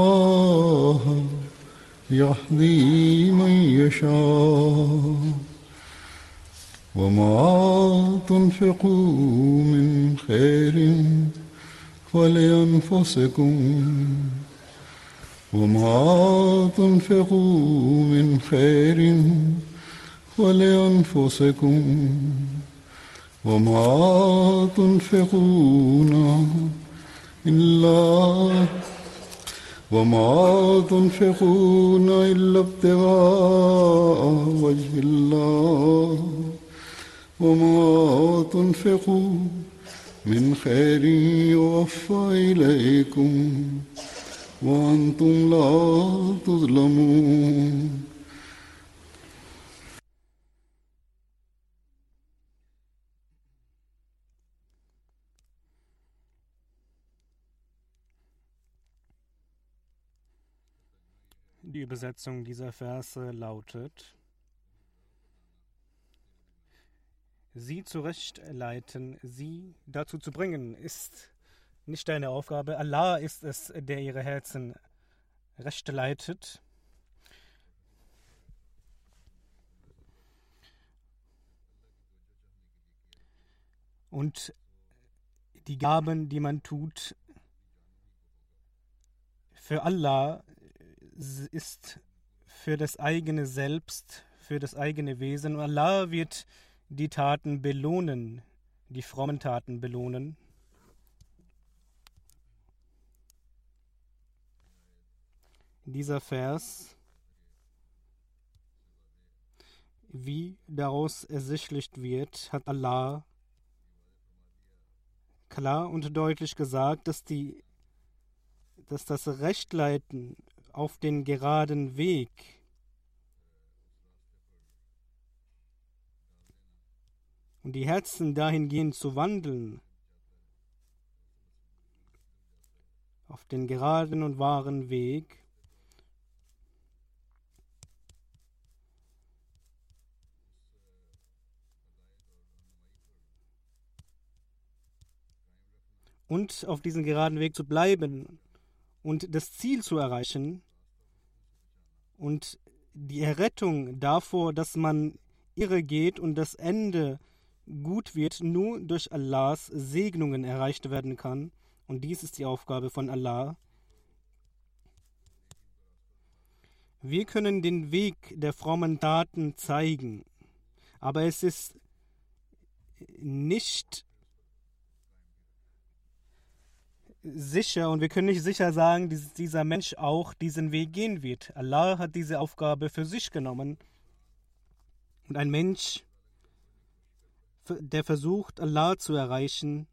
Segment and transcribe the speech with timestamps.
[0.00, 1.24] الله
[2.10, 5.16] يهدي من يشاء.
[6.94, 11.04] وما تنفقوا من خير
[12.12, 13.54] فلأنفسكم
[15.52, 19.22] وما تنفقوا من خير
[20.38, 22.08] فلأنفسكم
[23.44, 26.12] وما تنفقون
[27.46, 28.50] إلا
[29.92, 34.26] وما تنفقون إلا ابتغاء
[34.62, 36.28] وجه الله.
[37.40, 39.30] وما تنفقوا
[40.26, 41.04] من خير
[41.50, 43.52] يوفى إليكم
[44.62, 48.09] وأنتم لا تظلمون.
[61.80, 64.14] Die Übersetzung dieser Verse lautet,
[67.54, 71.32] Sie zurechtleiten, sie dazu zu bringen, ist
[71.86, 72.76] nicht deine Aufgabe.
[72.76, 74.74] Allah ist es, der ihre Herzen
[75.58, 76.60] recht leitet.
[84.10, 84.54] Und
[85.66, 87.16] die Gaben, die man tut,
[89.54, 90.44] für Allah
[91.20, 92.00] ist
[92.46, 95.60] für das eigene Selbst, für das eigene Wesen.
[95.60, 96.46] Allah wird
[96.88, 98.42] die Taten belohnen,
[98.88, 100.36] die frommen Taten belohnen.
[105.84, 106.96] Dieser Vers,
[110.08, 113.24] wie daraus ersichtlich wird, hat Allah
[115.50, 117.62] klar und deutlich gesagt, dass, die,
[118.88, 120.36] dass das Rechtleiten
[120.72, 122.30] auf den geraden Weg.
[127.62, 129.80] Und die Herzen dahingehend zu wandeln,
[133.28, 135.40] auf den geraden und wahren Weg,
[146.30, 148.39] und auf diesem geraden Weg zu bleiben
[149.02, 150.62] und das Ziel zu erreichen
[152.18, 152.58] und
[152.92, 155.18] die Errettung davor, dass man
[155.54, 157.18] irre geht und das Ende
[157.82, 161.52] gut wird, nur durch Allahs Segnungen erreicht werden kann.
[161.86, 163.56] Und dies ist die Aufgabe von Allah.
[167.02, 170.24] Wir können den Weg der frommen Taten zeigen,
[171.00, 171.74] aber es ist
[173.18, 174.04] nicht
[177.22, 181.54] sicher und wir können nicht sicher sagen, dass dieser Mensch auch diesen Weg gehen wird.
[181.56, 183.78] Allah hat diese Aufgabe für sich genommen.
[185.28, 186.04] Und ein Mensch,
[187.68, 189.86] der versucht, Allah zu erreichen,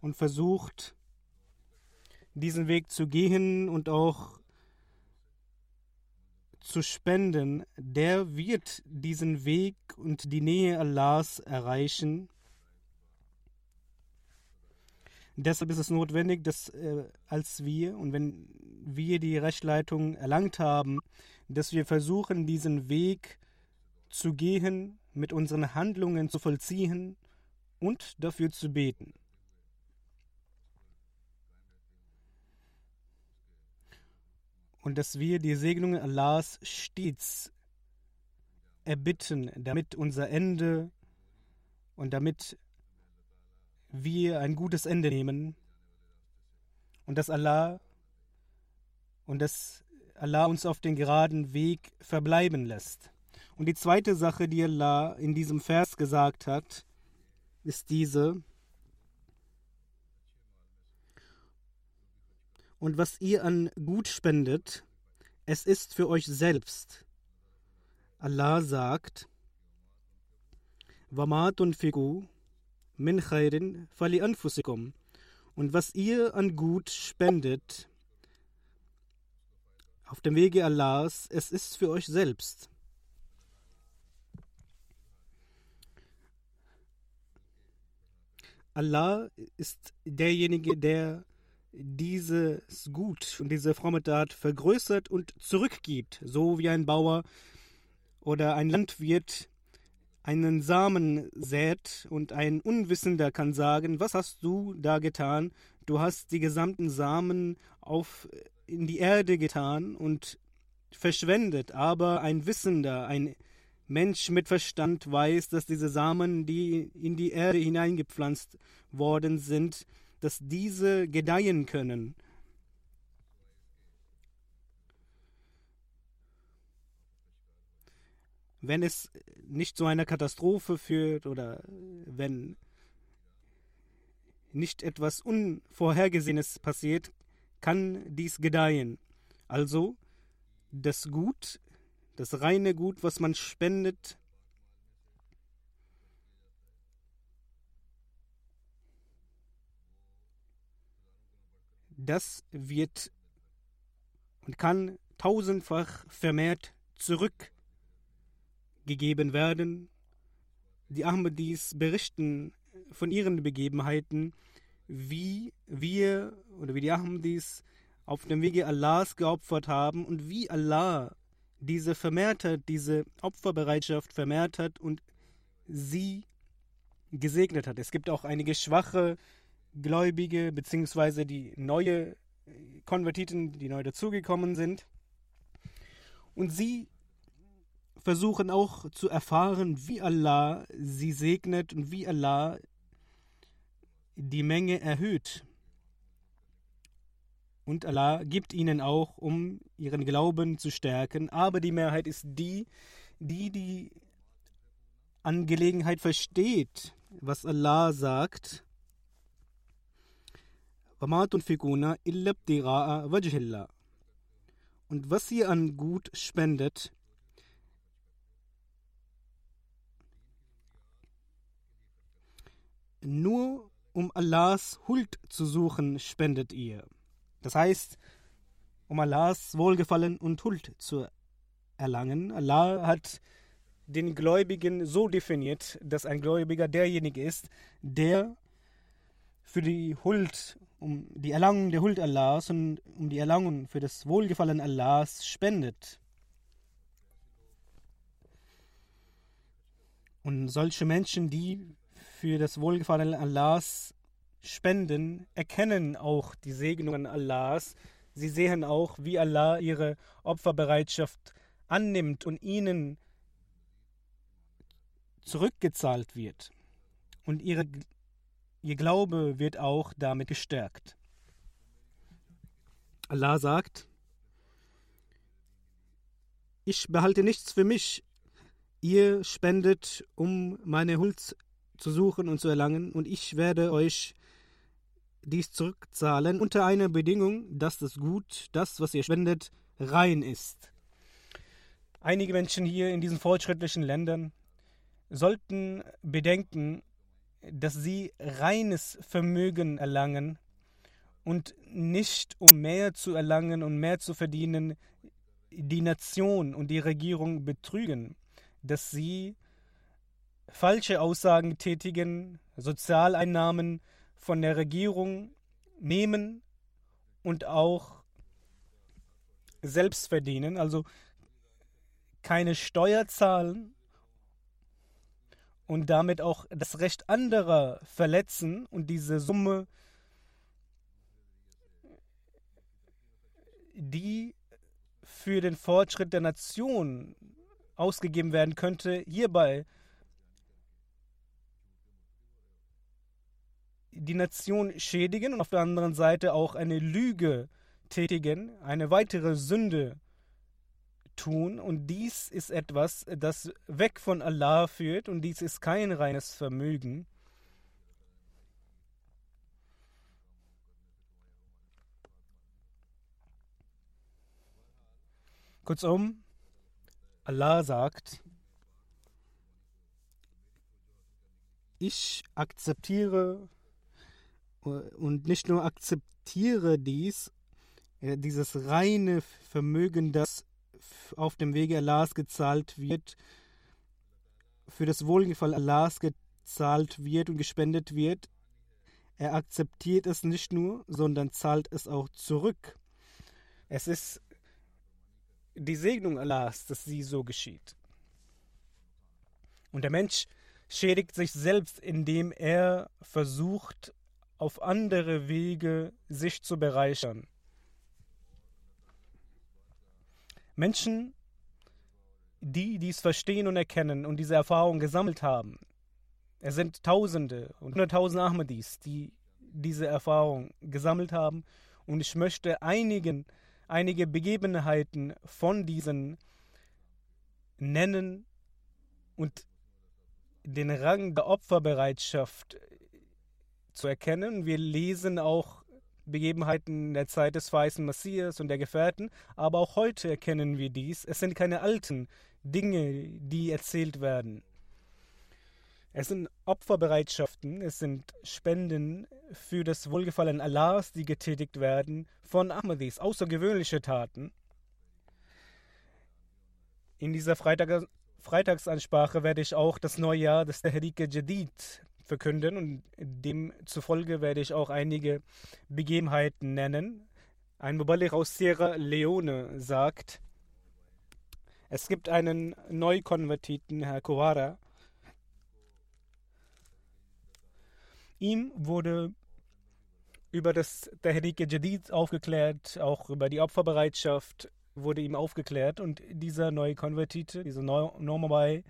[0.00, 0.94] und versucht,
[2.34, 4.39] diesen Weg zu gehen und auch
[6.60, 12.28] zu spenden, der wird diesen Weg und die Nähe Allahs erreichen.
[15.36, 18.46] Deshalb ist es notwendig, dass äh, als wir und wenn
[18.84, 21.00] wir die Rechtleitung erlangt haben,
[21.48, 23.38] dass wir versuchen, diesen Weg
[24.08, 27.16] zu gehen, mit unseren Handlungen zu vollziehen
[27.78, 29.14] und dafür zu beten.
[34.80, 37.52] Und dass wir die Segnungen Allahs stets
[38.84, 40.90] erbitten, damit unser Ende
[41.96, 42.58] und damit
[43.90, 45.54] wir ein gutes Ende nehmen
[47.06, 47.80] und dass Allah
[49.26, 49.84] und dass
[50.14, 53.10] Allah uns auf den geraden Weg verbleiben lässt.
[53.56, 56.84] Und die zweite Sache, die Allah in diesem Vers gesagt hat,
[57.62, 58.42] ist diese,
[62.80, 64.84] und was ihr an Gut spendet,
[65.46, 67.04] es ist für euch selbst.
[68.18, 69.28] Allah sagt,
[71.10, 72.26] figu
[72.96, 74.94] min khairin fali anfusikum.
[75.54, 77.88] Und was ihr an Gut spendet,
[80.06, 82.70] auf dem Wege Allahs, es ist für euch selbst.
[88.72, 91.24] Allah ist derjenige, der
[91.72, 97.22] dieses Gut und diese fromme Tat vergrößert und zurückgibt, so wie ein Bauer
[98.20, 99.48] oder ein Landwirt
[100.22, 105.52] einen Samen sät und ein Unwissender kann sagen, was hast du da getan?
[105.86, 108.28] Du hast die gesamten Samen auf
[108.66, 110.38] in die Erde getan und
[110.92, 113.34] verschwendet, aber ein Wissender, ein
[113.88, 118.56] Mensch mit Verstand weiß, dass diese Samen, die in die Erde hineingepflanzt
[118.92, 119.86] worden sind,
[120.20, 122.14] dass diese gedeihen können.
[128.60, 129.10] Wenn es
[129.48, 132.56] nicht zu einer Katastrophe führt oder wenn
[134.52, 137.12] nicht etwas Unvorhergesehenes passiert,
[137.60, 138.98] kann dies gedeihen.
[139.48, 139.96] Also
[140.72, 141.60] das Gut,
[142.16, 144.18] das reine Gut, was man spendet,
[152.06, 153.10] das wird
[154.46, 159.88] und kann tausendfach vermehrt zurückgegeben werden.
[160.88, 162.52] Die Ahmadis berichten
[162.90, 164.32] von ihren Begebenheiten,
[164.88, 167.62] wie wir oder wie die Ahmadis
[168.06, 171.14] auf dem Wege Allahs geopfert haben und wie Allah
[171.60, 175.02] diese vermehrt hat, diese Opferbereitschaft vermehrt hat und
[175.68, 176.24] sie
[177.12, 177.78] gesegnet hat.
[177.78, 179.16] Es gibt auch einige schwache
[179.80, 182.16] Gläubige beziehungsweise die neue
[182.84, 184.86] Konvertiten, die neu dazugekommen sind.
[186.34, 186.88] Und sie
[187.98, 192.58] versuchen auch zu erfahren, wie Allah sie segnet und wie Allah
[194.16, 195.44] die Menge erhöht.
[197.64, 201.28] Und Allah gibt ihnen auch, um ihren Glauben zu stärken.
[201.28, 202.66] Aber die Mehrheit ist die,
[203.20, 203.92] die die
[205.22, 208.64] Angelegenheit versteht, was Allah sagt
[211.01, 213.67] وَمَا تُنْفِقُونَ إِلَّا ابْتِغَاءَ وَجْهِ اللَّهِ
[214.89, 216.91] Und was ihr an Gut spendet,
[223.01, 226.85] nur um Allahs Huld zu suchen, spendet ihr.
[227.41, 227.97] Das heißt,
[228.87, 231.07] um Allahs Wohlgefallen und Huld zu
[231.77, 232.31] erlangen.
[232.31, 233.21] Allah hat
[233.87, 237.49] den Gläubigen so definiert, dass ein Gläubiger derjenige ist,
[237.81, 238.35] der
[239.43, 244.06] für die Huld um die Erlangung der Huld Allahs und um die Erlangung für das
[244.06, 246.00] Wohlgefallen Allahs spendet.
[250.22, 251.76] Und solche Menschen, die
[252.18, 253.94] für das Wohlgefallen Allahs
[254.40, 257.74] spenden, erkennen auch die Segnungen Allahs.
[258.14, 261.34] Sie sehen auch, wie Allah ihre Opferbereitschaft
[261.68, 262.96] annimmt und ihnen
[265.22, 266.50] zurückgezahlt wird.
[267.26, 267.66] Und ihre
[268.62, 270.96] Ihr Glaube wird auch damit gestärkt.
[273.08, 273.88] Allah sagt,
[276.64, 278.04] ich behalte nichts für mich,
[278.82, 281.36] Ihr spendet, um meine Huld
[281.76, 284.14] zu suchen und zu erlangen, und ich werde euch
[285.22, 290.72] dies zurückzahlen, unter einer Bedingung, dass das Gut, das, was ihr spendet, rein ist.
[292.00, 294.32] Einige Menschen hier in diesen fortschrittlichen Ländern
[295.10, 296.82] sollten bedenken,
[297.42, 300.38] dass sie reines Vermögen erlangen
[301.24, 304.76] und nicht um mehr zu erlangen und mehr zu verdienen,
[305.50, 308.16] die Nation und die Regierung betrügen,
[308.62, 309.36] dass sie
[310.48, 313.80] falsche Aussagen tätigen, Sozialeinnahmen
[314.16, 315.34] von der Regierung
[315.80, 316.42] nehmen
[317.22, 318.02] und auch
[319.62, 320.84] selbst verdienen, also
[322.22, 323.74] keine Steuer zahlen
[325.70, 329.68] und damit auch das Recht anderer verletzen und diese Summe,
[333.74, 334.34] die
[335.04, 337.14] für den Fortschritt der Nation
[337.76, 339.64] ausgegeben werden könnte, hierbei
[343.92, 347.48] die Nation schädigen und auf der anderen Seite auch eine Lüge
[347.90, 350.00] tätigen, eine weitere Sünde
[351.20, 351.60] tun.
[351.60, 357.06] Und dies ist etwas, das weg von Allah führt und dies ist kein reines Vermögen.
[365.64, 366.24] Kurzum,
[367.22, 368.20] Allah sagt,
[371.78, 373.48] ich akzeptiere
[374.62, 377.30] und nicht nur akzeptiere dies,
[378.00, 380.44] äh, dieses reine Vermögen, das
[381.16, 383.16] auf dem Wege Allahs gezahlt wird,
[384.68, 388.28] für das Wohlgefallen Allahs gezahlt wird und gespendet wird,
[389.18, 392.78] er akzeptiert es nicht nur, sondern zahlt es auch zurück.
[393.68, 394.22] Es ist
[395.54, 397.76] die Segnung Allahs, dass sie so geschieht.
[399.72, 400.26] Und der Mensch
[400.68, 403.92] schädigt sich selbst, indem er versucht,
[404.38, 407.26] auf andere Wege sich zu bereichern.
[410.60, 411.14] Menschen,
[412.42, 415.58] die dies verstehen und erkennen und diese Erfahrung gesammelt haben,
[416.40, 421.44] es sind Tausende und Hunderttausende Ahmadis, die diese Erfahrung gesammelt haben.
[421.86, 423.24] Und ich möchte einigen,
[423.68, 426.18] einige Begebenheiten von diesen
[427.56, 428.26] nennen
[429.16, 429.46] und
[430.44, 432.58] den Rang der Opferbereitschaft
[433.72, 434.44] zu erkennen.
[434.44, 435.59] Wir lesen auch
[436.10, 441.04] Begebenheiten der Zeit des weißen Messias und der Gefährten, aber auch heute erkennen wir dies.
[441.04, 442.08] Es sind keine alten
[442.42, 444.42] Dinge, die erzählt werden.
[445.92, 452.98] Es sind Opferbereitschaften, es sind Spenden für das Wohlgefallen Allahs, die getätigt werden von Ahmadis,
[452.98, 454.32] außergewöhnliche Taten.
[456.98, 457.88] In dieser Freitag
[458.20, 464.52] Freitagsansprache werde ich auch das neue Jahr des Tehrik Jadid verkünden und demzufolge werde ich
[464.52, 465.22] auch einige
[465.68, 467.06] Begebenheiten nennen.
[467.60, 470.20] Ein Muballigh aus Sierra Leone sagt,
[471.68, 474.58] es gibt einen Neukonvertiten, Herr Kowara.
[478.18, 479.14] Ihm wurde
[480.32, 487.44] über das Tahrik Jadid aufgeklärt, auch über die Opferbereitschaft wurde ihm aufgeklärt und dieser Neukonvertite,
[487.44, 488.64] dieser Normabai,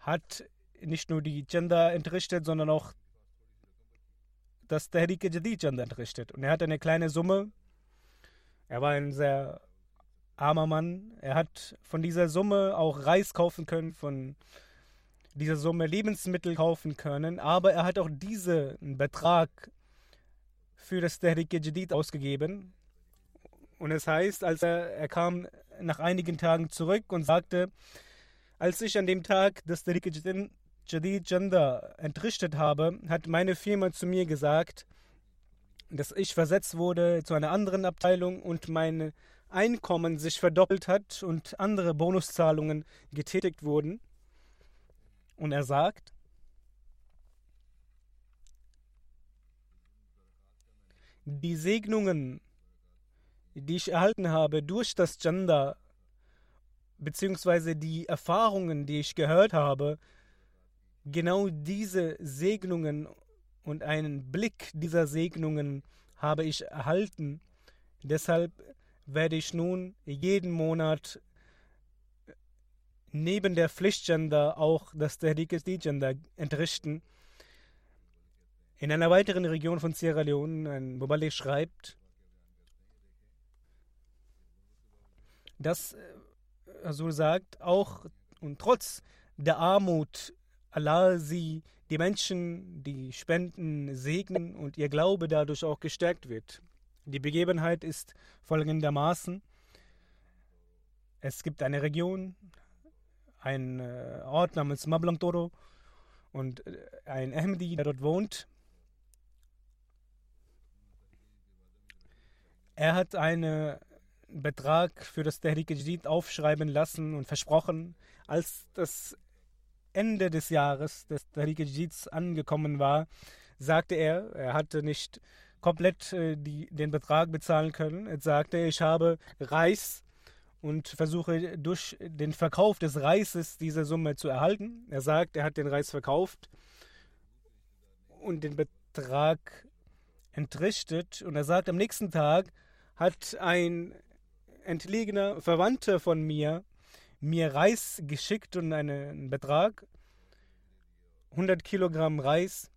[0.00, 0.44] hat
[0.86, 2.92] nicht nur die Gender entrichtet, sondern auch
[4.68, 6.32] das Tehrik Jadid Gender entrichtet.
[6.32, 7.50] Und er hat eine kleine Summe.
[8.68, 9.60] Er war ein sehr
[10.36, 11.16] armer Mann.
[11.20, 14.36] Er hat von dieser Summe auch Reis kaufen können, von
[15.34, 17.38] dieser Summe Lebensmittel kaufen können.
[17.38, 19.70] Aber er hat auch diesen Betrag
[20.76, 22.72] für das Tehrik Jadid ausgegeben.
[23.78, 25.46] Und es heißt, als er, er kam
[25.80, 27.70] nach einigen Tagen zurück und sagte,
[28.58, 30.50] als ich an dem Tag das Tehrik Jadid
[30.86, 34.86] Jadid Janda entrichtet habe, hat meine Firma zu mir gesagt,
[35.90, 39.12] dass ich versetzt wurde zu einer anderen Abteilung und mein
[39.48, 44.00] Einkommen sich verdoppelt hat und andere Bonuszahlungen getätigt wurden.
[45.36, 46.12] Und er sagt,
[51.24, 52.40] die Segnungen,
[53.54, 55.76] die ich erhalten habe durch das Janda,
[56.98, 59.98] beziehungsweise die Erfahrungen, die ich gehört habe,
[61.04, 63.08] genau diese Segnungen
[63.62, 65.82] und einen Blick dieser Segnungen
[66.16, 67.40] habe ich erhalten.
[68.02, 68.52] Deshalb
[69.06, 71.20] werde ich nun jeden Monat
[73.12, 77.02] neben der Pflichtgender auch das Tahrik-Gender entrichten.
[78.78, 81.96] In einer weiteren Region von Sierra Leone, ein Mubalik schreibt,
[85.58, 85.96] dass
[86.82, 88.04] Azul sagt, auch
[88.40, 89.02] und trotz
[89.36, 90.34] der Armut
[90.74, 96.60] Allah sie, die Menschen, die Spenden segnen und ihr Glaube dadurch auch gestärkt wird.
[97.04, 99.40] Die Begebenheit ist folgendermaßen.
[101.20, 102.34] Es gibt eine Region,
[103.38, 105.52] ein äh, Ort namens Mablangtoro
[106.32, 108.48] und äh, ein Ahmadi, der dort wohnt.
[112.74, 113.76] Er hat einen
[114.26, 117.94] Betrag für das Tehrik Jadid aufschreiben lassen und versprochen,
[118.26, 119.16] als das
[119.94, 123.06] Ende des Jahres des Tehrik Jadids angekommen war,
[123.58, 125.20] sagte er, er hatte nicht
[125.60, 128.06] komplett äh, die, den Betrag bezahlen können.
[128.06, 130.04] Er sagte, ich habe Reis
[130.60, 134.86] und versuche durch den Verkauf des Reises diese Summe zu erhalten.
[134.90, 136.50] Er sagt, er hat den Reis verkauft
[138.20, 139.66] und den Betrag
[140.32, 141.22] entrichtet.
[141.22, 142.46] Und er sagt, am nächsten Tag
[142.96, 143.94] hat ein
[144.64, 146.64] entlegener Verwandter von mir
[147.24, 149.86] mir Reis geschickt und einen Betrag,
[151.30, 152.70] 100 Kilogramm Reis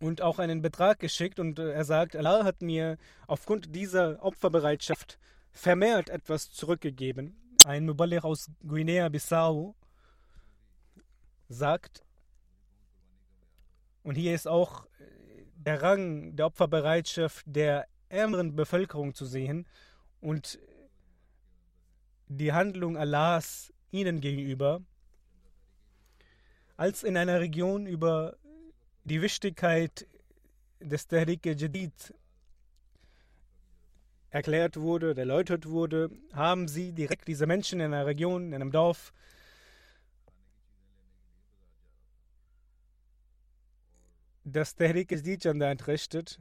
[0.00, 1.38] und auch einen Betrag geschickt.
[1.38, 2.96] Und äh, er sagt, Allah hat mir
[3.26, 5.18] aufgrund dieser Opferbereitschaft
[5.52, 7.36] vermehrt etwas zurückgegeben.
[7.64, 9.74] Ein Muballigh aus Guinea-Bissau
[11.48, 12.02] sagt,
[14.02, 19.66] und hier ist auch äh, der Rang der Opferbereitschaft der ärmeren Bevölkerung zu sehen.
[20.20, 20.58] Und
[22.28, 24.82] die Handlung Allahs ihnen gegenüber,
[26.76, 28.36] als in einer Region über
[29.04, 30.06] die Wichtigkeit
[30.80, 32.14] des Tahrik Jadid
[34.30, 39.12] erklärt wurde, erläutert wurde, haben sie direkt diese Menschen in einer Region, in einem Dorf,
[44.44, 46.40] das Tahrik Jadid entrichtet.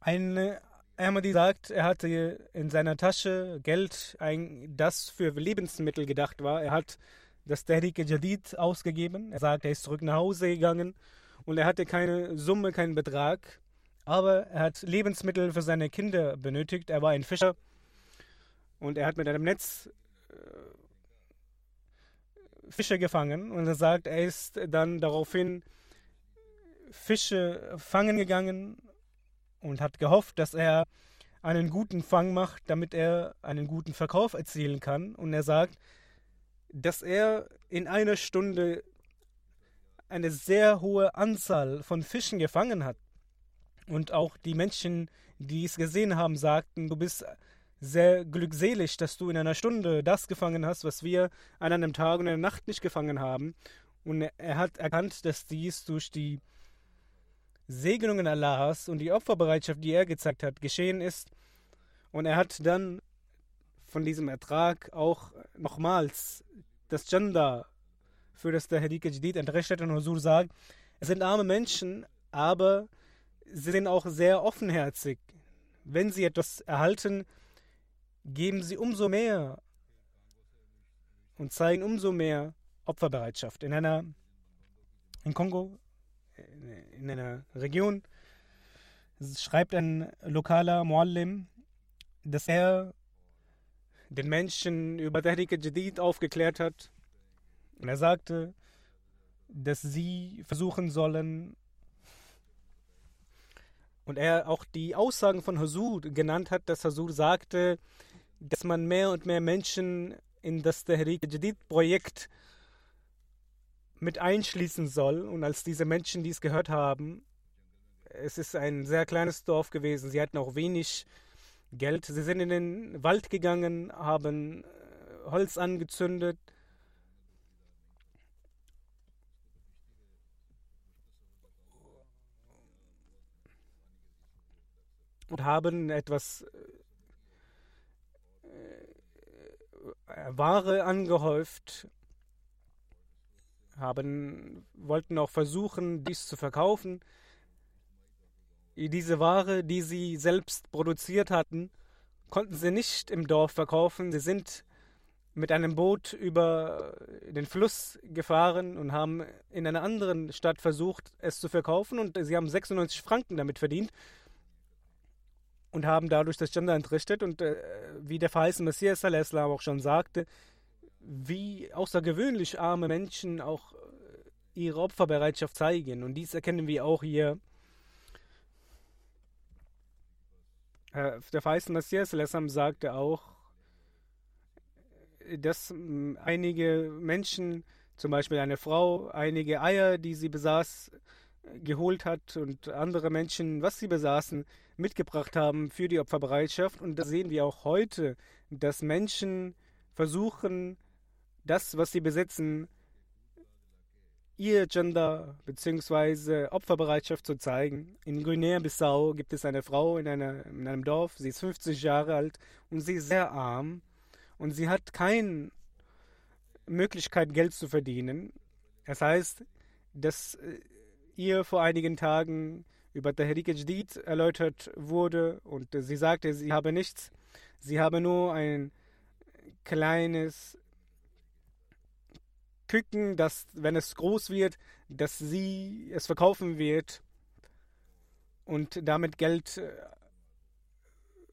[0.00, 0.60] Eine
[0.98, 6.62] Ahmadi sagt, er hatte in seiner Tasche Geld, ein, das für Lebensmittel gedacht war.
[6.62, 6.96] Er hat
[7.44, 9.30] das Tehrik Jadid ausgegeben.
[9.30, 10.94] Er sagt, er ist zurück nach Hause gegangen
[11.44, 13.60] und er hatte keine Summe, keinen Betrag.
[14.06, 16.88] Aber er hat Lebensmittel für seine Kinder benötigt.
[16.88, 17.56] Er war ein Fischer
[18.80, 19.90] und er hat mit einem Netz
[20.30, 20.34] äh,
[22.70, 23.52] Fische gefangen.
[23.52, 25.62] Und er sagt, er ist dann daraufhin
[26.90, 28.78] Fische fangen gegangen
[29.68, 30.86] und hat gehofft, dass er
[31.42, 35.14] einen guten Fang macht, damit er einen guten Verkauf erzielen kann.
[35.14, 35.78] Und er sagt,
[36.72, 38.82] dass er in einer Stunde
[40.08, 42.96] eine sehr hohe Anzahl von Fischen gefangen hat.
[43.86, 47.24] Und auch die Menschen, die es gesehen haben, sagten, du bist
[47.80, 52.20] sehr glückselig, dass du in einer Stunde das gefangen hast, was wir an einem Tag
[52.20, 53.54] und einer Nacht nicht gefangen haben.
[54.04, 56.40] Und er hat erkannt, dass dies durch die
[57.68, 61.30] Segnungen Allahs und die Opferbereitschaft, die er gezeigt hat, geschehen ist.
[62.12, 63.00] Und er hat dann
[63.86, 66.44] von diesem Ertrag auch nochmals
[66.88, 67.66] das Janda
[68.32, 70.52] für das Tahrik Jadid entrichtet und Husur sagt,
[71.00, 72.88] es sind arme Menschen, aber
[73.52, 75.18] sie sind auch sehr offenherzig.
[75.84, 77.24] Wenn sie etwas erhalten,
[78.24, 79.58] geben sie umso mehr
[81.38, 83.62] und zeigen umso mehr Opferbereitschaft.
[83.62, 84.04] In einer
[85.24, 85.78] in Kongo
[86.92, 88.02] in einer Region
[89.36, 91.46] schreibt ein lokaler Muallim,
[92.24, 92.94] dass er
[94.08, 96.90] den Menschen über Tahrik Jadid aufgeklärt hat.
[97.78, 98.54] Und er sagte,
[99.48, 101.56] dass sie versuchen sollen,
[104.04, 107.80] und er auch die Aussagen von Hasur genannt hat, dass Hasur sagte,
[108.38, 112.28] dass man mehr und mehr Menschen in das Tahrik Jadid Projekt
[114.00, 115.22] mit einschließen soll.
[115.22, 117.24] Und als diese Menschen dies gehört haben,
[118.04, 121.06] es ist ein sehr kleines Dorf gewesen, sie hatten auch wenig
[121.72, 122.04] Geld.
[122.06, 124.66] Sie sind in den Wald gegangen, haben äh,
[125.30, 126.38] Holz angezündet.
[135.28, 136.46] Und haben etwas
[138.44, 141.88] äh, Ware angehäuft
[143.78, 147.00] haben, wollten auch versuchen, dies zu verkaufen.
[148.76, 151.70] Diese Ware, die sie selbst produziert hatten,
[152.28, 154.12] konnten sie nicht im Dorf verkaufen.
[154.12, 154.64] Sie sind
[155.34, 156.96] mit einem Boot über
[157.28, 162.36] den Fluss gefahren und haben in einer anderen Stadt versucht, es zu verkaufen und sie
[162.36, 163.90] haben 96 Franken damit verdient
[165.72, 167.56] und haben dadurch das Gender entrichtet und äh,
[168.00, 170.24] wie der verheißene Messias auch schon sagte,
[171.06, 173.76] wie außergewöhnlich arme Menschen auch äh,
[174.54, 176.02] ihre Opferbereitschaft zeigen.
[176.02, 177.38] Und dies erkennen wir auch hier.
[180.94, 183.36] Der verheißene Lessam sagte auch,
[185.38, 187.64] dass mm, einige Menschen,
[187.98, 190.90] zum Beispiel eine Frau, einige Eier, die sie besaß,
[191.62, 194.46] geholt hat und andere Menschen, was sie besaßen,
[194.78, 196.80] mitgebracht haben für die Opferbereitschaft.
[196.80, 198.16] Und das sehen wir auch heute,
[198.50, 199.54] dass Menschen
[199.92, 200.76] versuchen,
[201.46, 202.68] das, was sie besitzen,
[204.36, 206.48] ihr Gender bzw.
[206.50, 207.96] Opferbereitschaft zu zeigen.
[208.04, 212.14] In Guinea-Bissau gibt es eine Frau in, einer, in einem Dorf, sie ist 50 Jahre
[212.14, 212.38] alt
[212.70, 213.80] und sie ist sehr arm
[214.38, 215.50] und sie hat keine
[216.66, 218.32] Möglichkeit, Geld zu verdienen.
[218.84, 219.44] Das heißt,
[219.94, 220.60] dass äh,
[221.16, 227.10] ihr vor einigen Tagen über Tahrik Jdid erläutert wurde und sie sagte, sie habe nichts,
[227.58, 228.72] sie habe nur ein
[229.64, 230.58] kleines
[232.68, 237.02] Küken, das, wenn es groß wird, dass sie es verkaufen wird
[238.44, 239.72] und damit Geld äh,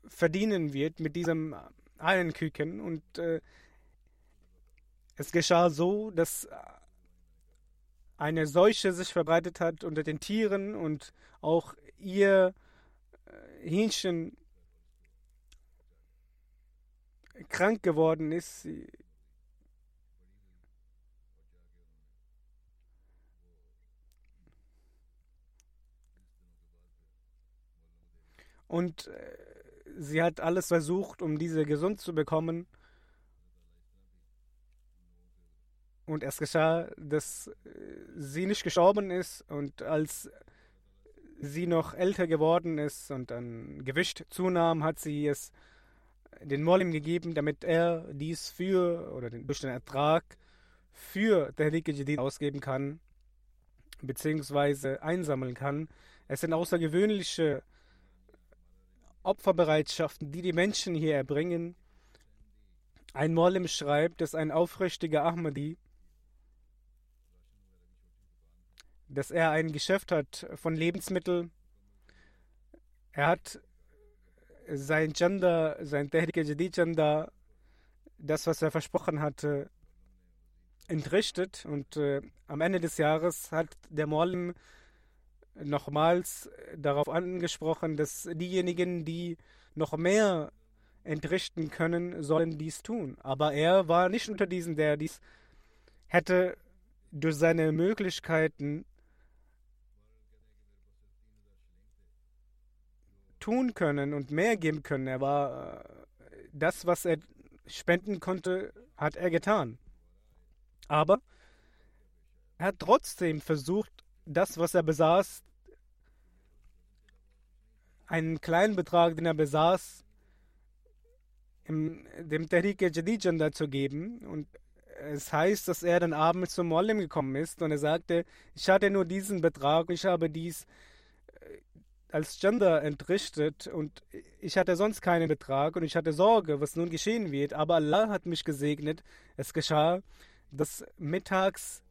[0.07, 1.55] verdienen wird mit diesem
[1.97, 2.81] einen Küken.
[2.81, 3.41] Und äh,
[5.15, 6.47] es geschah so, dass
[8.17, 12.53] eine Seuche sich verbreitet hat unter den Tieren und auch ihr
[13.25, 14.37] äh, Hähnchen
[17.49, 18.67] krank geworden ist.
[28.73, 29.37] Und äh,
[29.99, 32.65] sie hat alles versucht, um diese gesund zu bekommen.
[36.07, 37.69] Und es geschah, dass äh,
[38.15, 40.27] sie nicht gestorben ist und als
[41.39, 45.51] sie noch älter geworden ist und an Gewicht zunahm, hat sie es
[46.41, 50.23] den Molim gegeben, damit er dies für oder den, den Ertrag
[50.91, 52.99] für Tahrik Jadid ausgeben kann,
[54.01, 55.89] beziehungsweise einsammeln kann.
[56.27, 57.61] Es sind außergewöhnliche
[59.23, 61.75] Opferbereitschaften, die die Menschen hier erbringen.
[63.13, 65.77] Ein Molim schreibt, dass ein aufrichtiger Ahmadi
[69.13, 71.51] dass er ein Geschäft hat von Lebensmitteln.
[73.11, 73.61] Er hat
[74.67, 77.31] sein Gender, sein Tehrik Jadid Gender,
[78.17, 79.69] das, was er versprochen hatte,
[80.87, 81.65] entrichtet.
[81.65, 84.53] Und äh, am Ende des Jahres hat der Molim
[85.55, 89.37] nochmals darauf angesprochen, dass diejenigen, die
[89.75, 90.51] noch mehr
[91.03, 93.17] entrichten können, sollen dies tun.
[93.21, 95.19] Aber er war nicht unter diesen, der dies
[96.07, 96.57] hätte
[97.11, 98.85] durch seine Möglichkeiten
[103.39, 105.07] tun können und mehr geben können.
[105.07, 105.89] Er war äh,
[106.53, 107.17] das, was er
[107.67, 109.77] spenden konnte, hat er getan.
[110.87, 111.19] Aber
[112.57, 115.43] er hat trotzdem versucht, das, was er besaß,
[118.07, 120.03] einen kleinen Betrag, den er besaß,
[121.65, 124.19] im, dem Tariq Jadid zu geben.
[124.19, 124.47] Und
[125.11, 128.89] es heißt, dass er dann abends zum Mollim gekommen ist und er sagte, ich hatte
[128.89, 130.65] nur diesen Betrag, ich habe dies
[132.13, 134.03] als Gender entrichtet und
[134.39, 137.53] ich hatte sonst keinen Betrag und ich hatte Sorge, was nun geschehen wird.
[137.53, 139.03] Aber Allah hat mich gesegnet.
[139.35, 140.03] Es geschah,
[140.51, 141.81] dass mittags,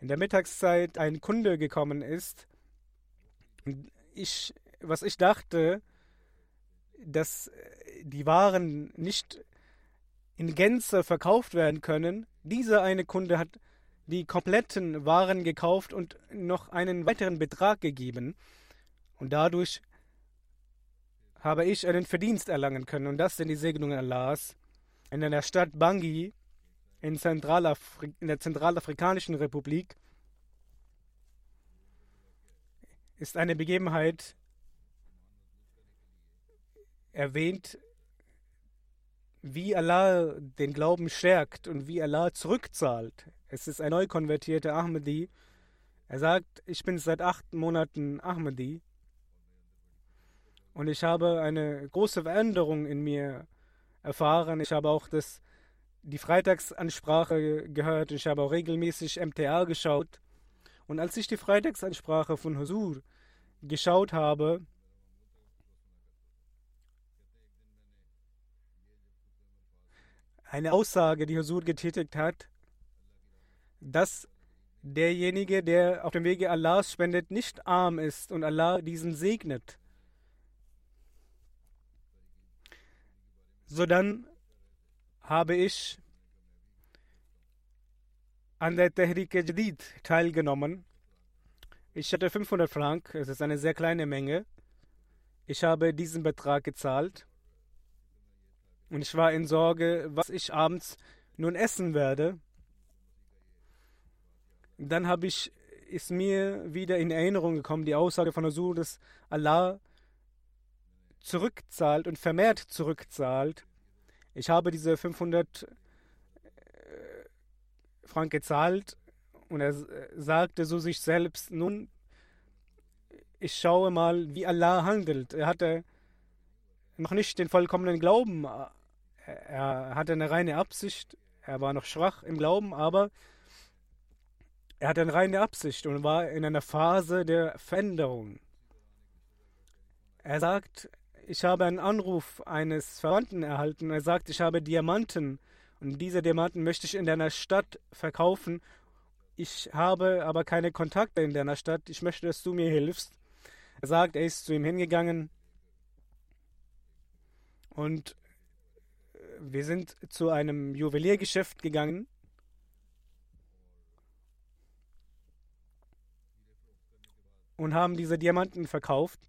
[0.00, 2.46] in der Mittagszeit ein Kunde gekommen ist.
[4.14, 5.82] Ich, was ich dachte,
[6.98, 7.50] dass
[8.02, 9.44] die Waren nicht
[10.36, 12.26] in Gänze verkauft werden können.
[12.42, 13.60] Dieser eine Kunde hat
[14.06, 18.34] die kompletten Waren gekauft und noch einen weiteren Betrag gegeben.
[19.18, 19.82] Und dadurch
[21.40, 23.06] habe ich einen Verdienst erlangen können.
[23.06, 24.56] Und das sind die Segnungen Allahs.
[25.10, 26.32] In der Stadt Bangui
[27.00, 29.96] in, Zentralafri in der Zentralafrikanischen Republik
[33.18, 34.34] ist eine Begebenheit
[37.12, 37.78] erwähnt,
[39.42, 43.26] wie Allah den Glauben stärkt und wie Allah zurückzahlt.
[43.48, 45.28] Es ist ein neu konvertierter Ahmadi.
[46.08, 48.80] Er sagt, ich bin seit acht Monaten Ahmadi
[50.74, 53.46] und ich habe eine große Veränderung in mir
[54.02, 54.60] erfahren.
[54.60, 55.40] Ich habe auch das,
[56.02, 58.12] die Freitagsansprache gehört.
[58.12, 60.20] Ich habe auch regelmäßig MTA geschaut.
[60.86, 63.02] Und als ich die Freitagsansprache von Husur
[63.62, 64.60] geschaut habe,
[70.44, 72.48] eine Aussage, die Husur getätigt hat,
[73.80, 74.28] dass
[74.82, 79.78] derjenige, der auf dem Wege Allahs spendet, nicht arm ist und Allah diesen segnet.
[83.66, 84.26] So dann
[85.30, 85.96] habe ich
[88.58, 90.84] an der Tehrik Jadid teilgenommen.
[91.94, 94.44] Ich hatte 500 Frank, es ist eine sehr kleine Menge.
[95.46, 97.28] Ich habe diesen Betrag gezahlt
[98.90, 100.96] und ich war in Sorge, was ich abends
[101.36, 102.40] nun essen werde,
[104.78, 105.52] dann habe ich,
[105.88, 109.78] ist mir wieder in Erinnerung gekommen, die Aussage von Rasul, dass Allah
[111.20, 113.64] zurückzahlt und vermehrt zurückzahlt.
[114.34, 115.68] Ich habe diese 500 äh,
[118.04, 118.96] Frank gezahlt
[119.48, 119.74] und er
[120.16, 121.88] sagte so sich selbst, nun,
[123.40, 125.34] ich schaue mal, wie Allah handelt.
[125.34, 125.84] Er hatte
[126.96, 128.44] noch nicht den vollkommenen Glauben.
[129.26, 131.16] Er hatte eine reine Absicht.
[131.42, 133.10] Er war noch schwach im Glauben, aber
[134.78, 138.38] er hatte eine reine Absicht und war in einer Phase der Veränderung.
[140.22, 140.90] Er sagt,
[141.30, 143.90] ich habe einen Anruf eines Verwandten erhalten.
[143.90, 145.38] Er sagt, ich habe Diamanten
[145.80, 148.60] und diese Diamanten möchte ich in deiner Stadt verkaufen
[149.40, 153.10] ich habe aber keine Kontakte in deiner Stadt, ich möchte, dass du mir hilfst.
[153.80, 155.30] Er sagt, er ist zu ihm hingegangen
[157.70, 158.16] und
[159.38, 162.06] wir sind zu einem Juweliergeschäft gegangen.
[167.56, 169.20] Und haben diese Diamanten verkauft.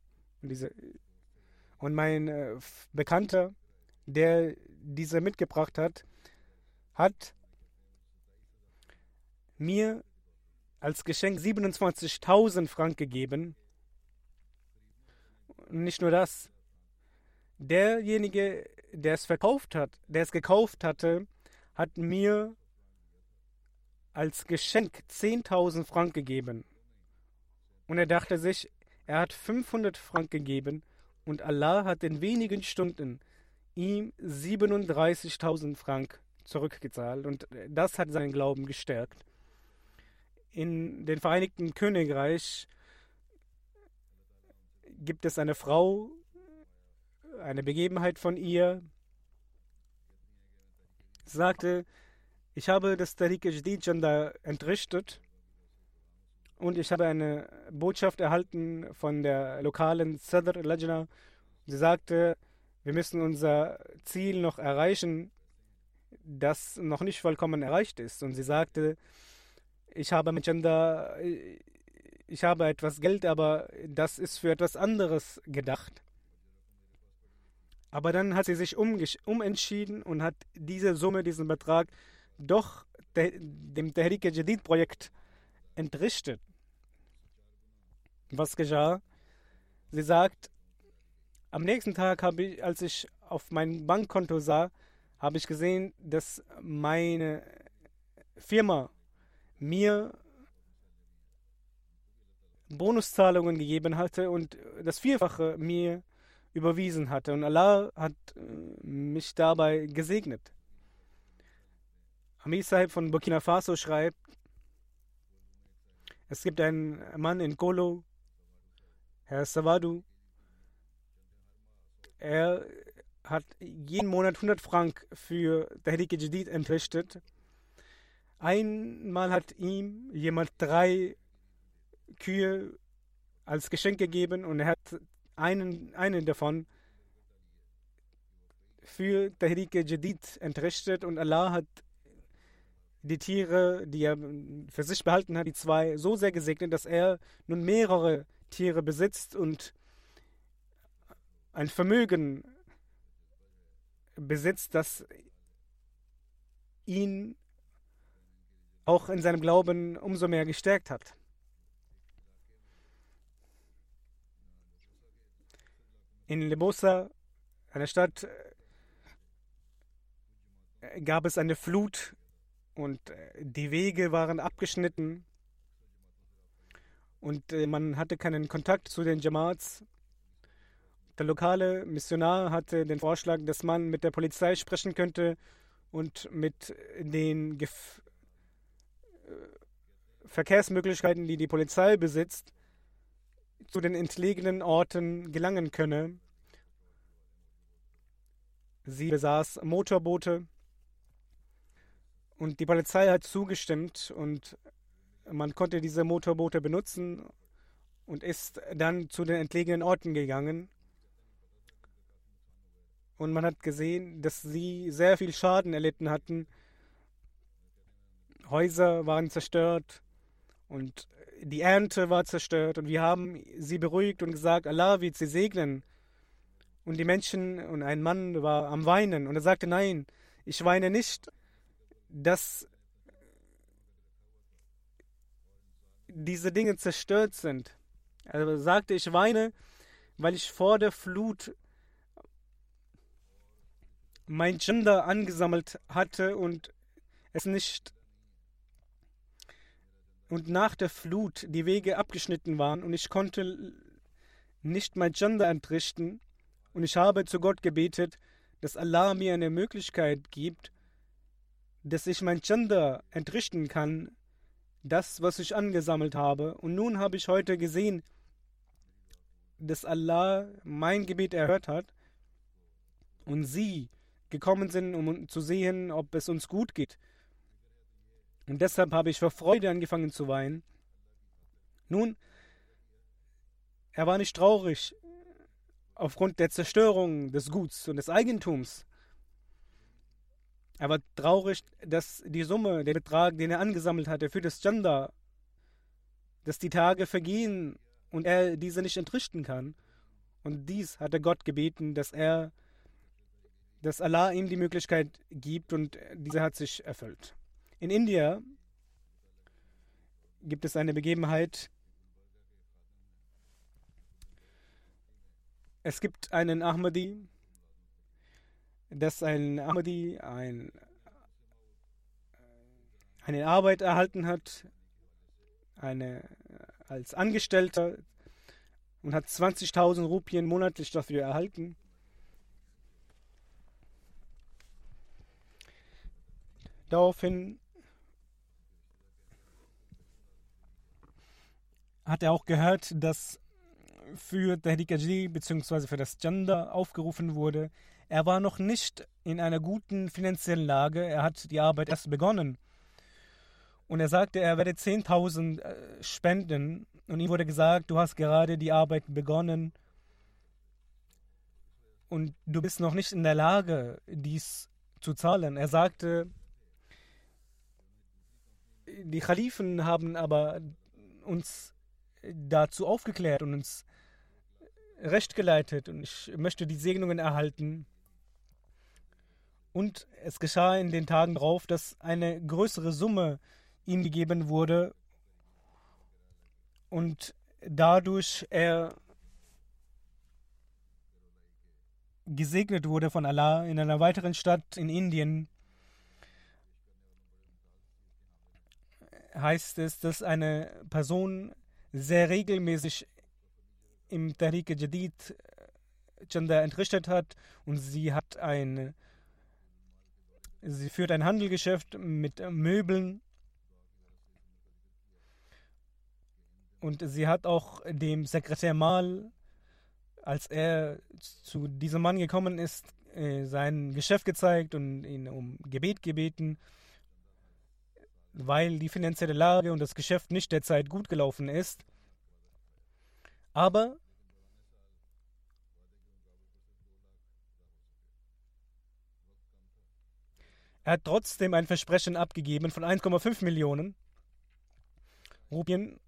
[0.41, 0.73] Und, diese,
[1.81, 2.55] und mein äh,
[2.93, 3.53] Bekannter,
[4.05, 6.05] der diese mitgebracht hat,
[6.93, 7.33] hat
[9.57, 10.03] mir
[10.79, 13.55] als Geschenk 27.000 Frank gegeben.
[15.57, 16.49] Und nicht nur das.
[17.57, 21.27] Derjenige, der es verkauft hat, der es gekauft hatte,
[21.73, 22.55] hat mir
[24.13, 26.63] als Geschenk 10.000 Frank gegeben.
[27.87, 28.71] Und er dachte sich,
[29.07, 30.83] er hat 500 Frank gegeben
[31.31, 33.21] und Allah hat in wenigen Stunden
[33.75, 37.25] ihm 37.000 Frank zurückgezahlt.
[37.25, 39.25] Und das hat seinen Glauben gestärkt.
[40.51, 42.67] In den Vereinigten Königreich
[44.99, 46.11] gibt es eine Frau,
[47.39, 48.83] eine Begebenheit von ihr,
[51.23, 51.85] sagte,
[52.55, 53.45] ich habe das Tariq
[53.81, 55.21] Janda entrichtet
[56.61, 61.07] und ich habe eine Botschaft erhalten von der lokalen Sadr Lajna.
[61.65, 62.37] Sie sagte,
[62.83, 65.31] wir müssen unser Ziel noch erreichen,
[66.23, 68.21] das noch nicht vollkommen erreicht ist.
[68.21, 68.95] Und sie sagte,
[69.93, 71.17] ich habe mit Gender,
[72.27, 76.03] ich habe etwas Geld, aber das ist für etwas anderes gedacht.
[77.89, 81.87] Aber dann hat sie sich umentschieden und hat diese Summe, diesen Betrag
[82.37, 85.11] doch de, dem Tehrik Jadid Projekt
[85.75, 86.39] entrichtet.
[88.31, 89.01] Was geschah?
[89.91, 90.49] Sie sagt,
[91.51, 94.71] am nächsten Tag habe ich, als ich auf mein Bankkonto sah,
[95.19, 97.43] habe ich gesehen, dass meine
[98.37, 98.89] Firma
[99.59, 100.17] mir
[102.69, 106.01] Bonuszahlungen gegeben hatte und das Vierfache mir
[106.53, 107.33] überwiesen hatte.
[107.33, 108.39] Und Allah hat äh,
[108.85, 110.53] mich dabei gesegnet.
[112.39, 114.17] Amir Sahib von Burkina Faso schreibt,
[116.29, 118.03] es gibt einen Mann in Kolo,
[119.31, 120.03] Herr Savadu,
[122.19, 122.65] er
[123.23, 127.21] hat jeden Monat 100 Frank für Tahrik Jadid entrichtet.
[128.39, 131.15] Einmal hat ihm jemand drei
[132.19, 132.77] Kühe
[133.45, 134.99] als Geschenk gegeben und er hat
[135.37, 136.65] einen, einen davon
[138.83, 141.67] für Tahrik Jadid entrichtet und Allah hat
[143.01, 144.17] die Tiere, die er
[144.69, 147.17] für sich behalten hat, die zwei, so sehr gesegnet, dass er
[147.47, 149.73] nun mehrere Tiere besitzt und
[151.53, 152.43] ein Vermögen
[154.15, 155.03] besitzt, das
[156.85, 157.35] ihn
[158.85, 161.15] auch in seinem Glauben umso mehr gestärkt hat.
[166.27, 167.09] In Lebosa,
[167.71, 168.27] einer Stadt,
[171.03, 172.15] gab es eine Flut
[172.75, 172.99] und
[173.39, 175.25] die Wege waren abgeschnitten
[177.21, 179.85] und äh, man hatte keinen Kontakt zu den Jamaats.
[181.17, 185.37] Der lokale Missionar hatte den Vorschlag, dass man mit der Polizei sprechen könnte
[185.91, 188.01] und mit den Gef
[190.25, 192.53] Verkehrsmöglichkeiten, die die Polizei besitzt,
[193.67, 196.19] zu den entlegenen Orten gelangen könne.
[198.85, 200.47] Sie besaß Motorboote
[202.37, 204.57] und die Polizei hat zugestimmt und
[205.29, 207.25] man konnte diese Motorboote benutzen
[208.05, 210.69] und ist dann zu den entlegenen Orten gegangen.
[213.17, 216.47] Und man hat gesehen, dass sie sehr viel Schaden erlitten hatten.
[218.49, 220.01] Häuser waren zerstört,
[220.71, 221.09] und
[221.41, 225.83] die Ernte war zerstört und wir haben sie beruhigt und gesagt, Allah wird sie segnen.
[226.85, 230.07] Und die Menschen und ein Mann war am Weinen und er sagte, nein,
[230.45, 231.29] ich weine nicht,
[232.07, 232.69] dass
[236.13, 237.77] diese Dinge zerstört sind.
[238.25, 239.51] Also sagte ich weine,
[240.17, 241.55] weil ich vor der Flut
[244.27, 246.73] mein Gender angesammelt hatte und
[247.33, 247.93] es nicht
[250.29, 253.73] und nach der Flut die Wege abgeschnitten waren und ich konnte
[254.61, 256.21] nicht mein Gender entrichten
[256.73, 258.17] und ich habe zu Gott gebetet,
[258.61, 260.71] dass Allah mir eine Möglichkeit gibt,
[261.83, 264.11] dass ich mein Gender entrichten kann,
[264.83, 266.55] das, was ich angesammelt habe.
[266.55, 268.03] Und nun habe ich heute gesehen,
[269.59, 271.93] dass Allah mein Gebet erhört hat
[273.25, 273.89] und sie
[274.29, 276.97] gekommen sind, um zu sehen, ob es uns gut geht.
[278.47, 280.63] Und deshalb habe ich vor Freude angefangen zu weinen.
[281.89, 282.15] Nun,
[283.91, 284.95] er war nicht traurig
[285.93, 288.85] aufgrund der Zerstörung des Guts und des Eigentums.
[290.81, 295.13] Er war traurig, dass die Summe, der Betrag, den er angesammelt hatte für das Gender,
[296.43, 297.77] dass die Tage vergehen
[298.09, 299.75] und er diese nicht entrichten kann.
[300.43, 302.51] Und dies hat er Gott gebeten, dass er,
[303.83, 307.35] dass Allah ihm die Möglichkeit gibt und diese hat sich erfüllt.
[307.77, 308.41] In India
[310.41, 311.69] gibt es eine Begebenheit.
[315.83, 317.27] Es gibt einen Ahmadi,
[318.91, 320.71] dass ein Ahmadi ein,
[323.23, 324.65] eine Arbeit erhalten hat,
[325.77, 326.29] eine,
[326.87, 327.97] als Angestellter
[329.01, 331.75] und hat 20.000 Rupien monatlich dafür erhalten.
[336.89, 337.57] Daraufhin
[342.03, 343.39] hat er auch gehört, dass
[344.15, 345.87] für Tahrikaji bzw.
[345.87, 347.71] für das Gender aufgerufen wurde.
[348.11, 351.01] Er war noch nicht in einer guten finanziellen Lage.
[351.01, 352.57] Er hat die Arbeit erst begonnen.
[353.87, 356.87] Und er sagte, er werde 10.000 äh, spenden.
[357.07, 359.71] Und ihm wurde gesagt, du hast gerade die Arbeit begonnen.
[362.09, 364.67] Und du bist noch nicht in der Lage, dies
[364.99, 365.55] zu zahlen.
[365.55, 366.29] Er sagte,
[369.05, 370.59] die Khalifen haben aber
[371.23, 371.73] uns
[372.21, 373.85] dazu aufgeklärt und uns
[374.97, 377.85] recht geleitet und ich möchte die Segnungen erhalten.
[379.73, 383.39] Und es geschah in den Tagen darauf, dass eine größere Summe
[383.85, 384.93] ihm gegeben wurde
[386.89, 388.95] und dadurch er
[392.25, 395.47] gesegnet wurde von Allah in einer weiteren Stadt in Indien.
[399.33, 401.53] Heißt es, dass eine Person
[401.93, 403.07] sehr regelmäßig
[404.09, 405.35] im Tariq Jadid
[406.27, 408.93] Chanda äh, entrichtet hat und sie hat ein
[410.61, 413.21] sie führt ein Handelgeschäft mit Möbeln
[416.79, 419.31] und sie hat auch dem Sekretär Mal
[420.23, 426.01] als er zu diesem Mann gekommen ist, äh, sein Geschäft gezeigt und ihn um Gebet
[426.01, 426.57] gebeten,
[428.33, 431.83] weil die finanzielle Lage und das Geschäft nicht derzeit gut gelaufen ist.
[433.53, 433.97] Aber
[440.91, 443.95] er hat trotzdem ein Versprechen abgegeben von 1,5 Millionen
[445.49, 446.01] Rupien.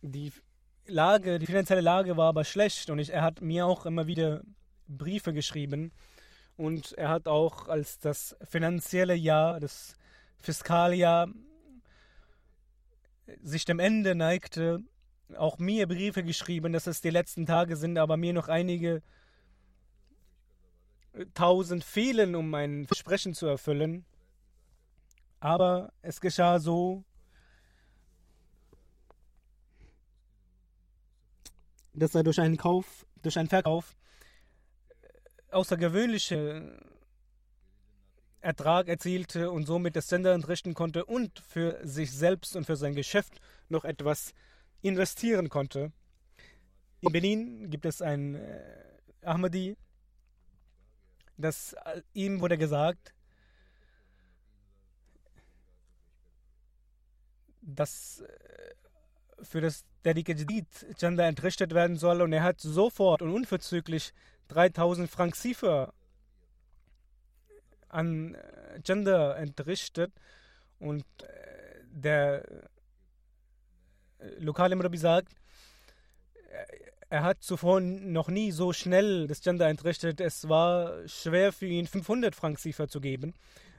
[0.00, 0.32] Die
[0.86, 4.40] Lage, die finanzielle Lage war aber schlecht und ich, er hat mir auch immer wieder
[4.88, 5.92] Briefe geschrieben
[6.56, 9.94] und er hat auch als das finanzielle Jahr, das
[10.38, 11.28] Fiskaljahr
[13.42, 14.82] sich dem Ende neigte,
[15.36, 19.02] auch mir Briefe geschrieben, dass es die letzten Tage sind, aber mir noch einige
[21.34, 24.04] tausend fehlen, um mein Versprechen zu erfüllen.
[25.40, 27.04] Aber es geschah so,
[31.92, 33.96] dass er durch einen Kauf, durch einen Verkauf
[35.50, 36.76] außergewöhnliche
[38.40, 42.94] Ertrag erzielte und somit das Sender entrichten konnte und für sich selbst und für sein
[42.94, 44.34] Geschäft noch etwas
[44.84, 45.92] investieren konnte.
[47.00, 48.60] In Berlin gibt es ein äh,
[49.22, 49.76] Ahmadi,
[51.38, 53.14] das äh, ihm wurde gesagt,
[57.62, 58.74] dass äh,
[59.42, 60.68] für das Jadid
[60.98, 64.12] Chanda entrichtet werden soll und er hat sofort und unverzüglich
[64.48, 65.94] 3000 Franc Ziffer
[67.88, 68.36] an
[68.82, 70.12] Gender entrichtet
[70.78, 71.06] und
[71.90, 72.44] der
[74.38, 75.32] lokale Murabi sagt,
[77.10, 80.20] er hat zuvor noch nie so schnell das Gender entrichtet.
[80.20, 83.34] Es war schwer für ihn, 500 Frank Siefer zu geben.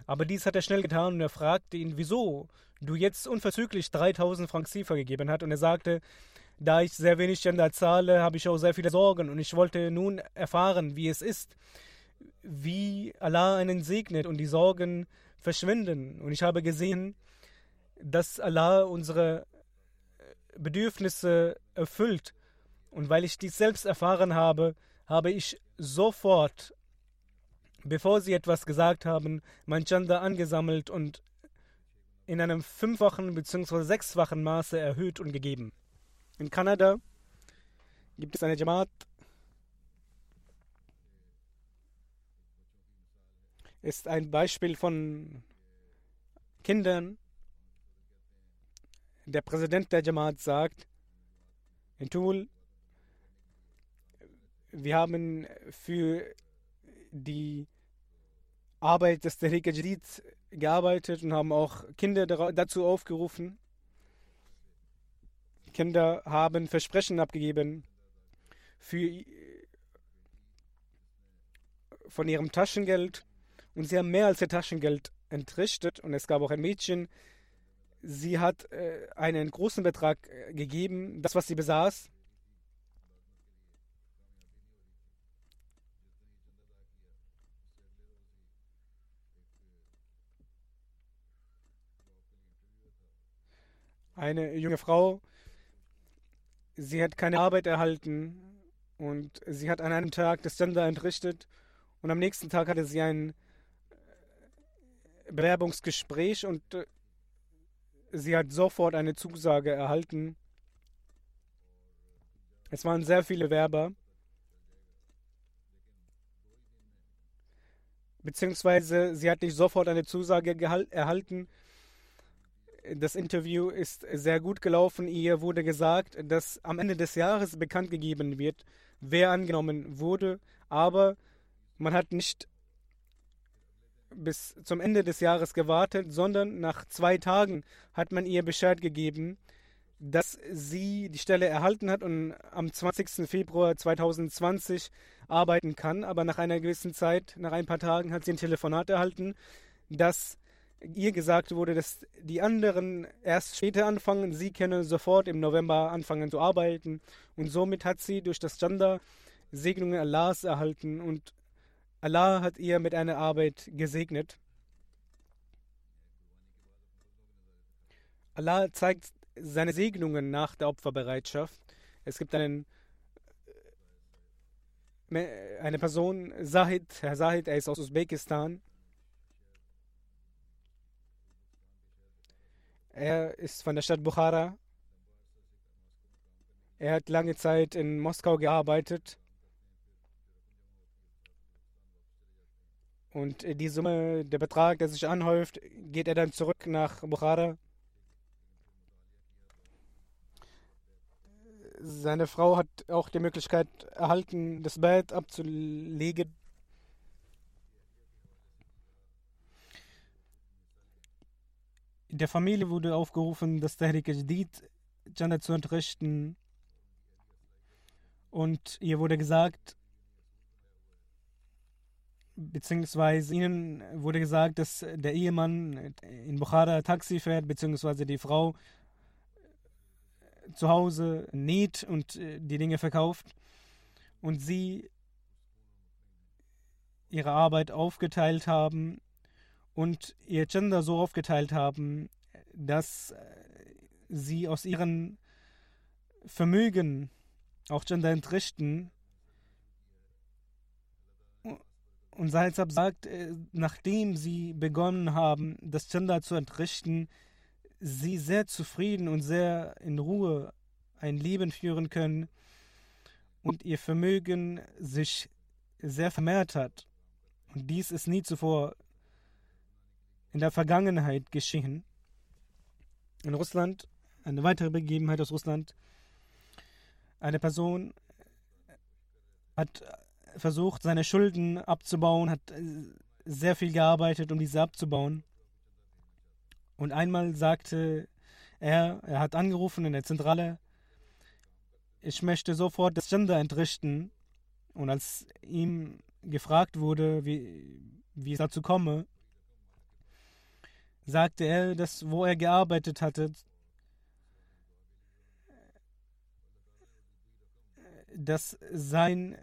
[0.08, 2.48] Aber dies hat er schnell getan und er fragte ihn, wieso
[2.82, 5.44] du jetzt unverzüglich 3000 Frank Siefer gegeben hast.
[5.44, 6.02] Und er sagte,
[6.60, 9.92] da ich sehr wenig Gender zahle, habe ich auch sehr viele Sorgen und ich wollte
[9.92, 11.58] nun erfahren, wie es ist,
[12.42, 15.08] wie Allah einen segnet und die Sorgen
[15.40, 16.22] verschwinden.
[16.22, 17.16] Und ich habe gesehen,
[18.02, 19.46] dass Allah unsere
[20.58, 22.34] Bedürfnisse erfüllt.
[22.92, 24.76] Und weil ich dies selbst erfahren habe,
[25.08, 26.74] habe ich sofort,
[27.84, 31.22] bevor sie etwas gesagt haben, mein Chanda angesammelt und
[32.26, 33.84] in einem fünffachen bzw.
[33.84, 35.72] sechsfachen Maße erhöht und gegeben.
[36.38, 36.98] In Kanada
[38.18, 38.90] gibt es eine Jamaat,
[43.86, 45.44] ist ein Beispiel von
[46.64, 47.18] Kindern.
[49.28, 50.86] Der Präsident der Jamaat sagt,
[51.98, 52.48] in Tool,
[54.72, 56.36] wir haben für
[57.12, 57.68] die
[58.80, 63.58] Arbeit des Tariq Jadid gearbeitet und haben auch Kinder dazu aufgerufen,
[65.74, 67.84] Kinder haben Versprechen abgegeben
[68.78, 69.24] für,
[72.08, 73.26] von ihrem Taschengeld
[73.74, 77.10] und sie haben mehr als ihr Taschengeld entrichtet und es gab auch ein Mädchen,
[78.06, 82.10] sie hat äh, einen großen Betrag äh, gegeben, das was sie besaß.
[94.16, 95.20] Eine junge Frau,
[96.78, 98.40] sie hat keine Arbeit erhalten
[98.98, 101.48] und sie hat an einem Tag das Sender entrichtet
[102.02, 103.34] und am nächsten Tag hatte sie ein
[105.28, 106.86] äh, Bewerbungsgespräch und äh,
[108.18, 110.36] sie hat sofort eine Zusage erhalten.
[112.72, 113.92] Es waren sehr viele Werber.
[118.24, 120.56] Beziehungsweise sie hat nicht sofort eine Zusage
[120.90, 121.48] erhalten,
[122.94, 125.08] das Interview ist sehr gut gelaufen.
[125.08, 128.64] Ihr wurde gesagt, dass am Ende des Jahres bekannt gegeben wird,
[129.02, 130.40] wer angenommen wurde.
[130.70, 131.16] Aber
[131.78, 132.48] man hat nicht
[134.16, 137.64] bis zum Ende des Jahres gewartet, sondern nach zwei Tagen
[137.94, 139.38] hat man ihr Bescheid gegeben,
[140.00, 143.28] dass sie die Stelle erhalten hat und am 20.
[143.28, 144.92] Februar 2020
[145.28, 146.04] arbeiten kann.
[146.04, 149.36] Aber nach einer gewissen Zeit, nach ein paar Tagen, hat sie ein Telefonat erhalten,
[149.90, 150.38] dass
[150.82, 156.30] ihr gesagt wurde, dass die anderen erst später anfangen, sie können sofort im November anfangen
[156.30, 157.02] zu arbeiten
[157.36, 159.00] und somit hat sie durch das Gender
[159.52, 161.34] Segnungen Allahs erhalten und
[162.06, 164.38] Allah hat ihr mit einer Arbeit gesegnet.
[168.36, 171.60] Allah zeigt seine Segnungen nach der Opferbereitschaft.
[172.04, 172.68] Es gibt einen
[175.10, 178.62] äh, eine Person, Zahid, Herr Zahid, er ist aus Usbekistan,
[182.94, 184.56] Er ist von der Stadt Bukhara.
[186.78, 189.18] Er hat lange Zeit in Moskau gearbeitet.
[193.16, 195.62] Und die Summe, der Betrag, der sich anhäuft,
[195.94, 197.58] geht er dann zurück nach Bukhara.
[201.80, 206.34] Seine Frau hat auch die Möglichkeit erhalten, das Bett abzulegen.
[212.10, 214.70] der Familie wurde aufgerufen, das Tahrik Jadid
[215.18, 216.38] Jannah zu entrichten.
[218.32, 219.76] Und ihr wurde gesagt,
[222.36, 228.56] beziehungsweise ihnen wurde gesagt, dass der Ehemann in Bukhara Taxi fährt, beziehungsweise die Frau
[230.54, 233.36] zu Hause näht und äh, die Dinge verkauft
[234.22, 234.90] und sie
[237.10, 239.02] ihre Arbeit aufgeteilt haben
[239.74, 242.10] und ihr Gender so aufgeteilt haben,
[242.54, 243.18] dass äh,
[244.10, 245.18] sie aus ihren
[246.26, 247.10] Vermögen
[247.70, 248.92] auch Gender entrichten.
[252.16, 257.10] Und Salzab sagt, äh, nachdem sie begonnen haben, das Gender zu entrichten,
[257.80, 260.54] sie sehr zufrieden und sehr in Ruhe
[261.00, 262.30] ein Leben führen können
[263.44, 265.30] und ihr Vermögen sich
[265.82, 266.88] sehr vermehrt hat.
[267.54, 268.76] Und dies ist nie zuvor
[270.32, 271.84] in der Vergangenheit geschehen.
[273.24, 273.90] In Russland,
[274.24, 275.76] eine weitere Begebenheit aus Russland,
[277.20, 277.94] eine Person
[279.58, 279.84] hat
[280.38, 282.42] versucht, seine Schulden abzubauen, hat
[283.26, 285.24] sehr viel gearbeitet, um diese abzubauen.
[286.78, 288.08] Und einmal sagte
[288.60, 290.60] er, er hat angerufen in der Zentrale,
[292.02, 294.12] ich möchte sofort das Gender entrichten.
[294.74, 297.82] Und als ihm gefragt wurde, wie,
[298.14, 299.08] wie es dazu komme,
[301.06, 303.32] sagte er, dass wo er gearbeitet hatte,
[308.16, 309.38] dass sein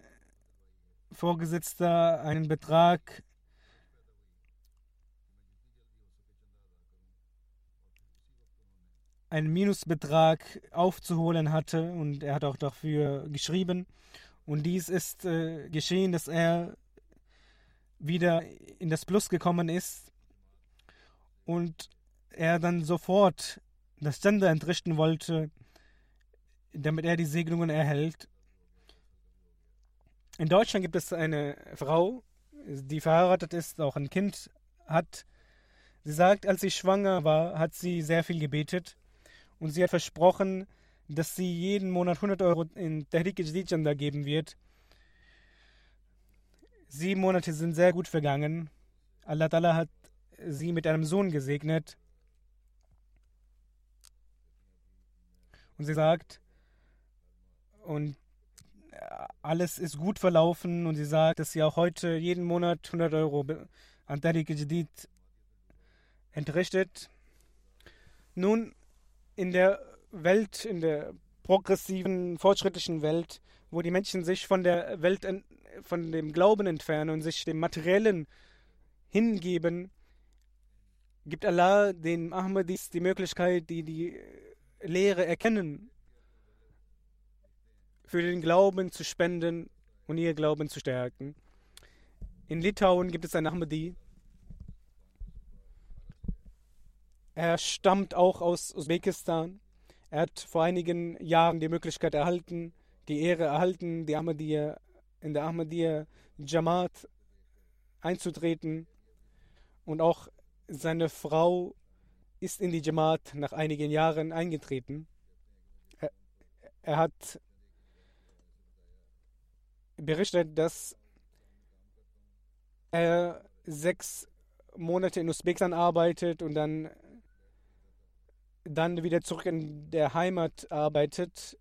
[1.13, 3.23] Vorgesetzter einen Betrag
[9.33, 13.87] einen Minusbetrag aufzuholen hatte und er hat auch dafür geschrieben.
[14.45, 16.77] Und dies ist äh, geschehen, dass er
[17.99, 18.43] wieder
[18.79, 20.13] in das Plus gekommen ist
[21.47, 21.89] und
[22.29, 23.61] er dann sofort
[24.01, 25.51] das Gender entrichten wollte,
[26.73, 28.29] damit er die Segnungen erhält.
[30.39, 32.23] In Deutschland gibt es eine Frau,
[32.67, 34.51] die verheiratet ist, auch ein Kind
[34.87, 35.27] hat.
[36.05, 38.97] Sie sagt, als sie schwanger war, hat sie sehr viel gebetet
[39.59, 40.67] und sie hat versprochen,
[41.09, 43.69] dass sie jeden Monat 100 Euro in Tahrik Jadid
[43.99, 44.57] geben wird.
[46.89, 48.71] Sieben Monate sind sehr gut vergangen.
[49.25, 49.89] Allah Ta'ala hat
[50.47, 51.97] sie mit einem Sohn gesegnet.
[55.79, 56.41] Und sie sagt,
[57.85, 58.17] und
[59.43, 63.45] alles ist gut verlaufen und sie sagt, dass sie auch heute jeden Monat 100 Euro
[64.07, 64.89] an Tariq Jadid
[66.33, 67.11] entrichtet.
[68.35, 68.75] Nun,
[69.37, 69.81] in der
[70.13, 71.13] Welt, in der
[71.43, 73.41] progressiven, fortschrittlichen Welt,
[73.71, 75.27] wo die Menschen sich von der Welt,
[75.83, 78.27] von dem Glauben entfernen und sich dem Materiellen
[79.09, 79.91] hingeben,
[81.27, 84.19] gibt Allah den Ahmadis die Möglichkeit, die die
[84.81, 85.91] Lehre erkennen,
[88.13, 89.71] für den Glauben zu spenden
[90.07, 91.35] und ihr Glauben zu stärken.
[92.47, 93.95] In Litauen gibt es einen Ahmadi,
[97.35, 99.61] Er stammt auch aus Usbekistan.
[100.11, 102.75] Er hat vor einigen Jahren die Möglichkeit erhalten,
[103.09, 104.79] die Ehre erhalten, die Ahmadiyya,
[105.23, 106.07] in der Ahmadiyya
[106.37, 107.09] Jamaat
[108.03, 108.87] einzutreten.
[109.87, 110.29] Und auch
[110.69, 111.75] seine Frau
[112.41, 115.07] ist in die Jamaat nach einigen Jahren eingetreten.
[115.99, 116.11] Er,
[116.83, 117.41] er hat
[120.05, 120.97] berichtet, dass
[122.91, 124.29] er sechs
[124.77, 126.91] Monate in Usbekistan arbeitet und dann
[128.65, 131.59] dann wieder zurück in der Heimat arbeitet.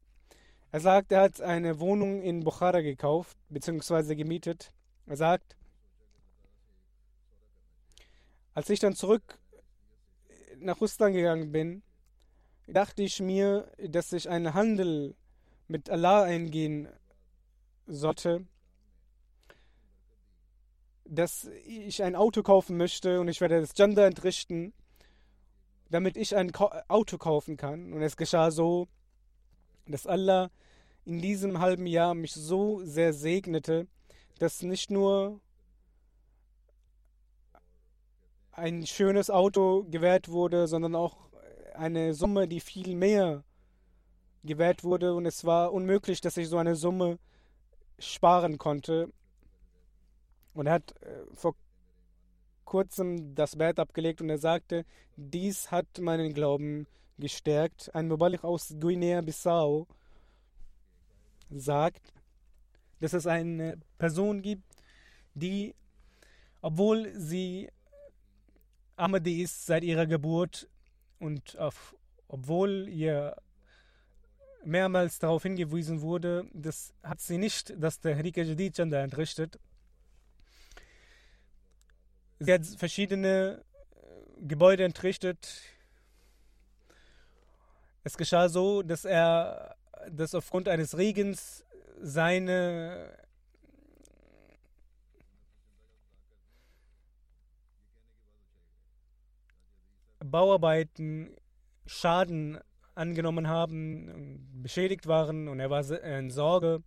[0.71, 4.15] Er sagt, er hat eine Wohnung in Bukhara gekauft bzw.
[4.15, 4.71] gemietet.
[5.07, 5.57] Er sagt,
[8.53, 9.39] als ich dann zurück
[10.59, 11.81] nach Russland gegangen bin,
[12.67, 15.15] dachte ich mir, dass ich einen Handel
[15.67, 16.87] mit Allah eingehen
[17.93, 18.45] sollte,
[21.05, 24.73] dass ich ein Auto kaufen möchte und ich werde das Gender entrichten
[25.91, 26.51] damit ich ein
[26.87, 27.93] Auto kaufen kann.
[27.93, 28.87] Und es geschah so,
[29.85, 30.49] dass Allah
[31.05, 33.87] in diesem halben Jahr mich so sehr segnete,
[34.39, 35.41] dass nicht nur
[38.51, 41.17] ein schönes Auto gewährt wurde, sondern auch
[41.73, 43.43] eine Summe, die viel mehr
[44.43, 45.13] gewährt wurde.
[45.13, 47.19] Und es war unmöglich, dass ich so eine Summe
[48.01, 49.11] sparen konnte.
[50.53, 51.55] Und er hat äh, vor
[52.65, 54.85] kurzem das Bett abgelegt und er sagte,
[55.15, 56.87] dies hat meinen Glauben
[57.17, 57.93] gestärkt.
[57.93, 59.87] Ein Mubalik aus Guinea-Bissau
[61.49, 62.13] sagt,
[62.99, 64.63] dass es eine Person gibt,
[65.33, 65.75] die,
[66.61, 67.69] obwohl sie
[68.95, 70.69] Ahmadi ist seit ihrer Geburt
[71.19, 71.95] und auf,
[72.27, 73.35] obwohl ihr
[74.63, 79.59] mehrmals darauf hingewiesen wurde, das hat sie nicht, dass der Rika Jadid Chanda entrichtet.
[82.39, 85.61] Sie hat verschiedene äh, Gebäude entrichtet.
[88.03, 89.75] Es geschah so, dass er,
[90.09, 91.63] dass aufgrund eines Regens
[91.99, 93.15] seine
[100.19, 101.35] Bauarbeiten
[101.85, 102.59] Schaden
[103.01, 106.83] angenommen haben, beschädigt waren und er war in Sorge.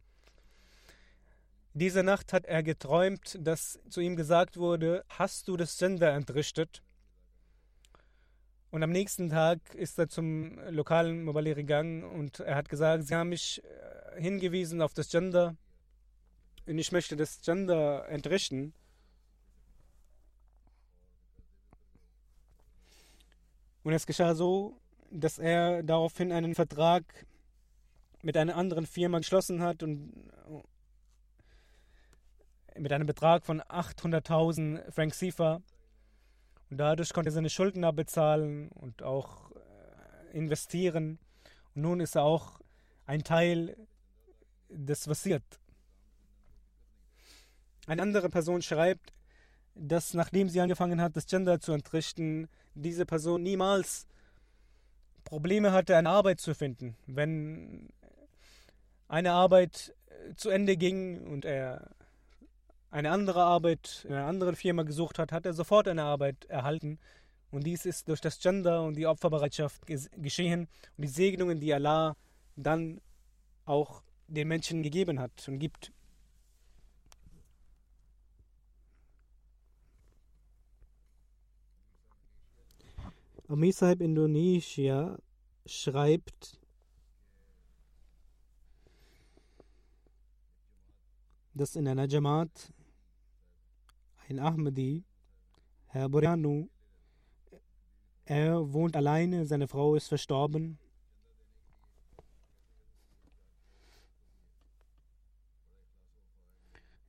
[1.74, 6.82] Diese Nacht hat er geträumt, dass zu ihm gesagt wurde, hast du das Gender entrichtet?
[8.70, 13.14] Und am nächsten Tag ist er zum lokalen Mobile gegangen und er hat gesagt, sie
[13.14, 15.56] haben mich äh, hingewiesen auf das Gender
[16.66, 18.72] und ich möchte das Gender entrichten.
[23.82, 24.80] Und es geschah so,
[25.10, 27.04] dass er daraufhin einen Vertrag
[28.22, 30.12] mit einer anderen Firma geschlossen hat und
[32.76, 35.62] mit einem Betrag von 800.000 Frank Sifa.
[36.70, 41.18] Und dadurch konnte er seine Schulden abbezahlen und auch äh, investieren.
[41.74, 42.60] Und nun ist er auch
[43.06, 43.76] ein Teil
[44.68, 45.42] des Wasiat.
[47.86, 49.12] Eine andere Person schreibt,
[49.74, 54.06] dass nachdem sie angefangen hat, das Gender zu entrichten, diese Person niemals
[55.34, 56.94] Probleme hatte, eine Arbeit zu finden.
[57.08, 57.88] Wenn
[59.08, 59.92] eine Arbeit
[60.36, 61.90] zu Ende ging und er
[62.92, 67.00] eine andere Arbeit in einer anderen Firma gesucht hat, hat er sofort eine Arbeit erhalten.
[67.50, 72.14] Und dies ist durch das Gender und die Opferbereitschaft geschehen und die Segnungen, die Allah
[72.54, 73.00] dann
[73.64, 75.90] auch den Menschen gegeben hat und gibt.
[83.72, 85.18] Sahib Indonesia
[85.66, 86.58] schreibt,
[91.52, 92.72] dass in einer Jamaat
[94.28, 95.04] ein Ahmadi,
[95.88, 96.68] Herr Borianu,
[98.24, 100.78] er wohnt alleine, seine Frau ist verstorben.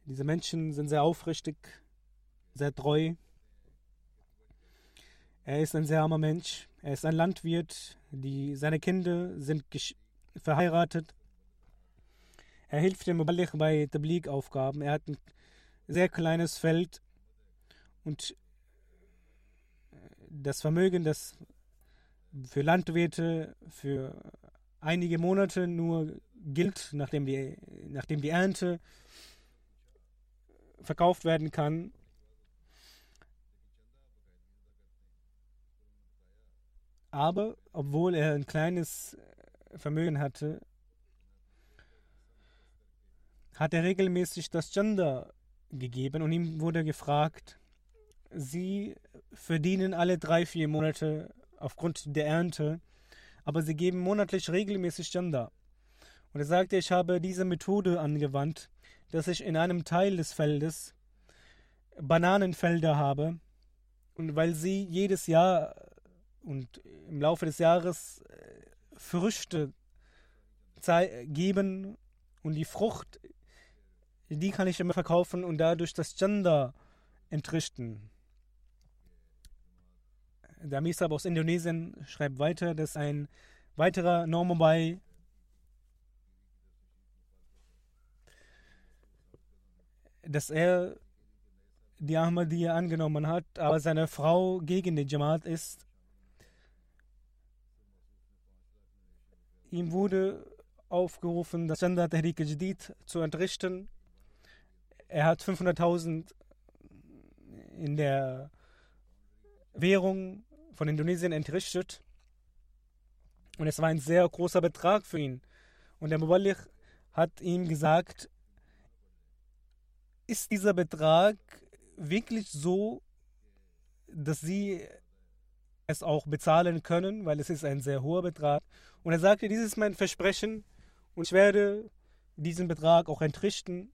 [0.03, 1.55] Diese Menschen sind sehr aufrichtig,
[2.53, 3.15] sehr treu.
[5.47, 6.67] Er ist ein sehr armer Mensch.
[6.81, 7.99] Er ist ein Landwirt.
[8.09, 9.63] Die, seine Kinder sind
[10.35, 11.13] verheiratet.
[12.67, 14.81] Er hilft dem Mubalik bei Tablik-Aufgaben.
[14.81, 15.17] Er hat ein
[15.87, 16.99] sehr kleines Feld
[18.03, 18.35] und
[20.29, 21.37] das Vermögen, das
[22.49, 24.19] für Landwirte für
[24.81, 27.55] einige Monate nur gilt, nachdem die,
[27.87, 28.79] nachdem die Ernte
[30.81, 31.93] verkauft werden kann,
[37.15, 39.17] Aber obwohl er ein kleines
[39.73, 40.59] Vermögen hatte,
[43.55, 45.33] hat er regelmäßig das Gender
[45.71, 47.57] gegeben und ihm wurde gefragt,
[48.31, 48.97] Sie
[49.31, 52.81] verdienen alle drei, vier Monate aufgrund der Ernte,
[53.45, 55.53] aber Sie geben monatlich regelmäßig Gender.
[56.33, 58.69] Und er sagte, ich habe diese Methode angewandt,
[59.11, 60.93] dass ich in einem Teil des Feldes
[61.97, 63.39] Bananenfelder habe
[64.15, 65.75] und weil sie jedes Jahr
[66.45, 68.65] und im Laufe des Jahres äh,
[68.97, 69.73] Früchte
[71.23, 71.97] geben
[72.43, 73.19] und die Frucht,
[74.29, 76.75] die kann ich immer verkaufen und dadurch das Gender
[77.31, 78.11] entrichten.
[80.61, 83.27] Der Misab aus Indonesien schreibt weiter, dass ein
[83.75, 84.99] weiterer Normobai
[90.27, 90.95] dass er
[91.99, 95.85] die Ahmadiyya angenommen hat, aber seine Frau gegen den Jamaat ist
[99.71, 100.45] Ihm wurde
[100.89, 103.87] aufgerufen, das Gender Tahrik Jadid zu entrichten.
[105.07, 106.33] Er hat 500.000
[107.77, 108.51] in der
[109.73, 110.43] Währung
[110.73, 112.01] von Indonesien entrichtet.
[113.57, 115.41] Und es war ein sehr großer Betrag für ihn.
[115.99, 116.57] Und der Muballigh
[117.13, 118.29] hat ihm gesagt,
[120.27, 121.37] ist dieser Betrag
[121.95, 123.01] wirklich so,
[124.07, 124.87] dass Sie
[125.87, 128.63] es auch bezahlen können, weil es ist ein sehr hoher Betrag.
[129.03, 130.63] Und er sagte, dies ist mein Versprechen
[131.15, 131.89] und ich werde
[132.35, 133.91] diesen Betrag auch entrichten.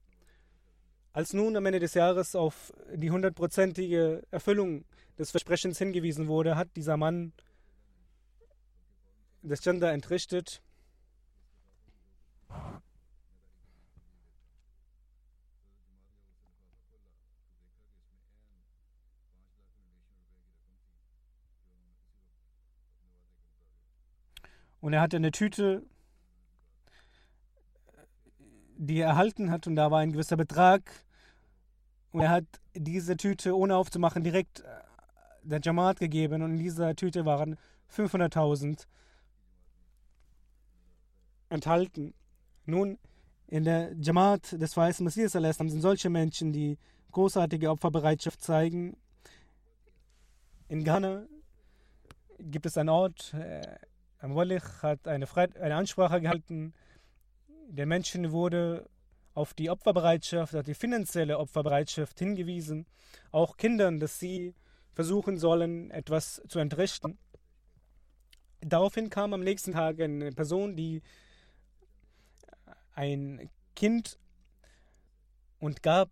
[1.12, 4.84] Als nun am Ende des Jahres auf die hundertprozentige Erfüllung
[5.18, 7.32] des Versprechens hingewiesen wurde, hat dieser Mann
[9.42, 10.62] das Gender entrichtet
[24.82, 25.84] Und er hatte eine Tüte,
[28.76, 30.82] die er erhalten hat, und da war ein gewisser Betrag.
[32.10, 34.64] Und er hat diese Tüte, ohne aufzumachen, direkt äh,
[35.44, 36.42] der Jamaat gegeben.
[36.42, 37.56] Und in dieser Tüte waren
[37.94, 38.86] 500.000
[41.48, 42.12] enthalten.
[42.66, 42.98] Nun,
[43.46, 46.76] in der Jamaat des Weißen Messias sind solche Menschen, die
[47.12, 48.96] großartige Opferbereitschaft zeigen.
[50.66, 51.22] In Ghana
[52.40, 53.32] gibt es einen Ort,
[54.22, 56.74] äh, Wallich hat eine, eine Ansprache gehalten.
[57.68, 58.88] Den Menschen wurde
[59.34, 62.86] auf die Opferbereitschaft, auf die finanzielle Opferbereitschaft hingewiesen.
[63.30, 64.54] Auch Kindern, dass sie
[64.92, 67.18] versuchen sollen, etwas zu entrichten.
[68.60, 71.02] Daraufhin kam am nächsten Tag eine Person, die
[72.94, 74.18] ein Kind
[75.58, 76.10] und gab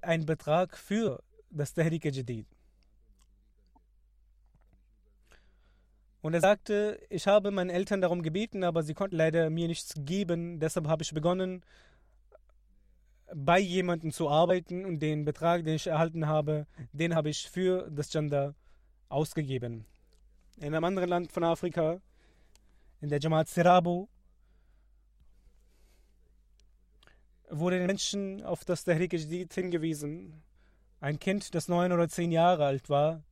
[0.00, 2.46] einen Betrag für das Tahrik Jadid.
[6.24, 9.92] Und er sagte, ich habe meinen Eltern darum gebeten, aber sie konnten leider mir nichts
[9.94, 10.58] geben.
[10.58, 11.62] Deshalb habe ich begonnen,
[13.34, 17.90] bei jemandem zu arbeiten und den Betrag, den ich erhalten habe, den habe ich für
[17.90, 18.54] das Gender
[19.10, 19.84] ausgegeben.
[20.56, 22.00] In einem anderen Land von Afrika,
[23.02, 24.08] in der Jamaat Sirabo,
[27.50, 30.42] wurde den Menschen auf das Tahrik Jadid hingewiesen.
[31.00, 33.22] Ein Kind, das neun oder zehn Jahre alt war,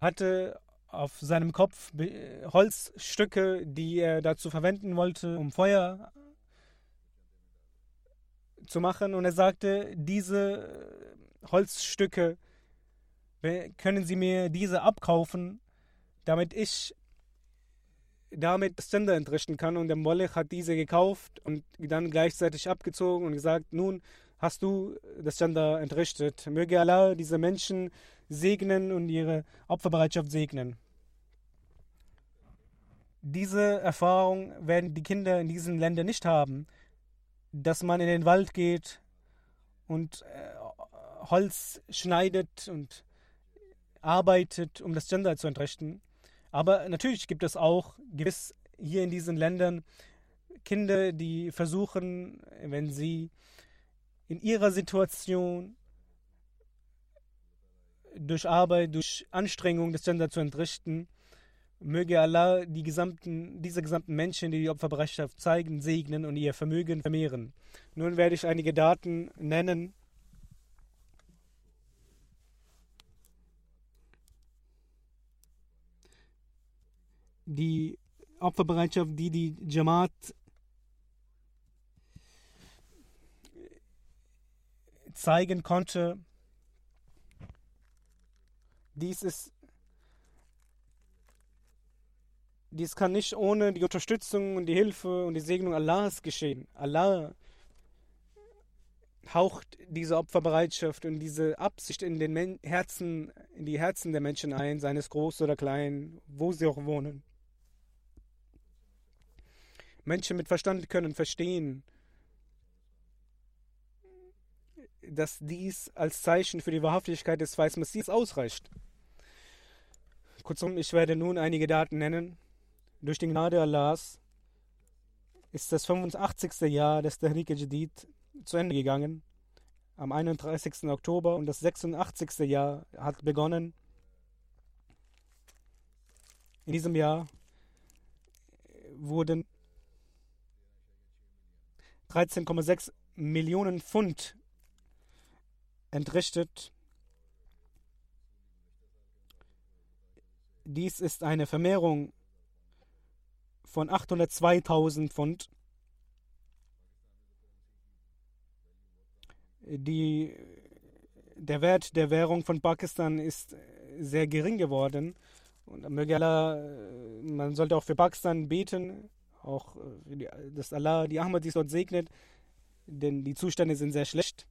[0.00, 1.92] hatte auf seinem Kopf
[2.52, 6.12] Holzstücke, die er dazu verwenden wollte, um Feuer
[8.66, 9.14] zu machen.
[9.14, 11.14] Und er sagte, diese
[11.50, 12.38] Holzstücke,
[13.76, 15.60] können Sie mir diese abkaufen,
[16.24, 16.94] damit ich
[18.30, 19.76] damit das Gender entrichten kann.
[19.76, 24.02] Und der Mollech hat diese gekauft und dann gleichzeitig abgezogen und gesagt, nun
[24.38, 26.46] hast du das Gender entrichtet.
[26.46, 27.90] Möge Allah diese Menschen
[28.28, 30.76] segnen und ihre Opferbereitschaft segnen.
[33.22, 36.66] Diese Erfahrung werden die Kinder in diesen Ländern nicht haben,
[37.52, 39.00] dass man in den Wald geht
[39.86, 40.54] und äh,
[41.30, 43.04] Holz schneidet und
[44.00, 46.00] arbeitet, um das Gender zu entrichten.
[46.50, 49.84] Aber natürlich gibt es auch gewiss hier in diesen Ländern
[50.64, 53.30] Kinder, die versuchen, wenn sie
[54.28, 55.76] in ihrer Situation
[58.16, 61.08] durch Arbeit, durch Anstrengung das Gender zu entrichten,
[61.80, 67.02] möge Allah die gesamten, diese gesamten Menschen, die die Opferbereitschaft zeigen, segnen und ihr Vermögen
[67.02, 67.52] vermehren.
[67.94, 69.94] Nun werde ich einige Daten nennen.
[77.46, 77.98] Die
[78.40, 80.12] Opferbereitschaft, die die Jamaat
[85.14, 86.18] zeigen konnte,
[88.98, 89.52] dies ist
[92.70, 96.68] dies kann nicht ohne die Unterstützung und die Hilfe und die Segnung Allahs geschehen.
[96.74, 97.34] Allah
[99.32, 104.52] haucht diese Opferbereitschaft und diese Absicht in den Men Herzen, in die Herzen der Menschen
[104.52, 107.22] ein, seien es groß oder klein, wo sie auch wohnen.
[110.04, 111.82] Menschen mit Verstand können verstehen,
[115.02, 118.70] dass dies als Zeichen für die Wahrhaftigkeit des Weißen Messias ausreicht.
[120.42, 122.38] Kurzum, ich werde nun einige Daten nennen.
[123.00, 124.20] Durch die Gnade Allahs
[125.52, 126.60] ist das 85.
[126.72, 128.08] Jahr des Tahrik al-Jadid
[128.44, 129.22] zu Ende gegangen.
[129.96, 130.84] Am 31.
[130.84, 132.38] Oktober und das 86.
[132.48, 133.74] Jahr hat begonnen.
[136.66, 137.26] In diesem Jahr
[138.96, 139.46] wurden
[142.10, 144.36] 13,6 Millionen Pfund
[145.90, 146.72] entrichtet
[150.70, 152.12] Dies ist eine Vermehrung
[153.64, 155.48] von 802.000 Pfund.
[159.62, 160.36] Die,
[161.36, 163.56] der Wert der Währung von Pakistan ist
[163.98, 165.14] sehr gering geworden.
[165.64, 166.62] Und möge Allah,
[167.22, 169.08] man sollte auch für Pakistan beten,
[169.42, 169.74] auch
[170.50, 172.10] dass Allah die Ahmadis dort segnet,
[172.84, 174.46] denn die Zustände sind sehr schlecht.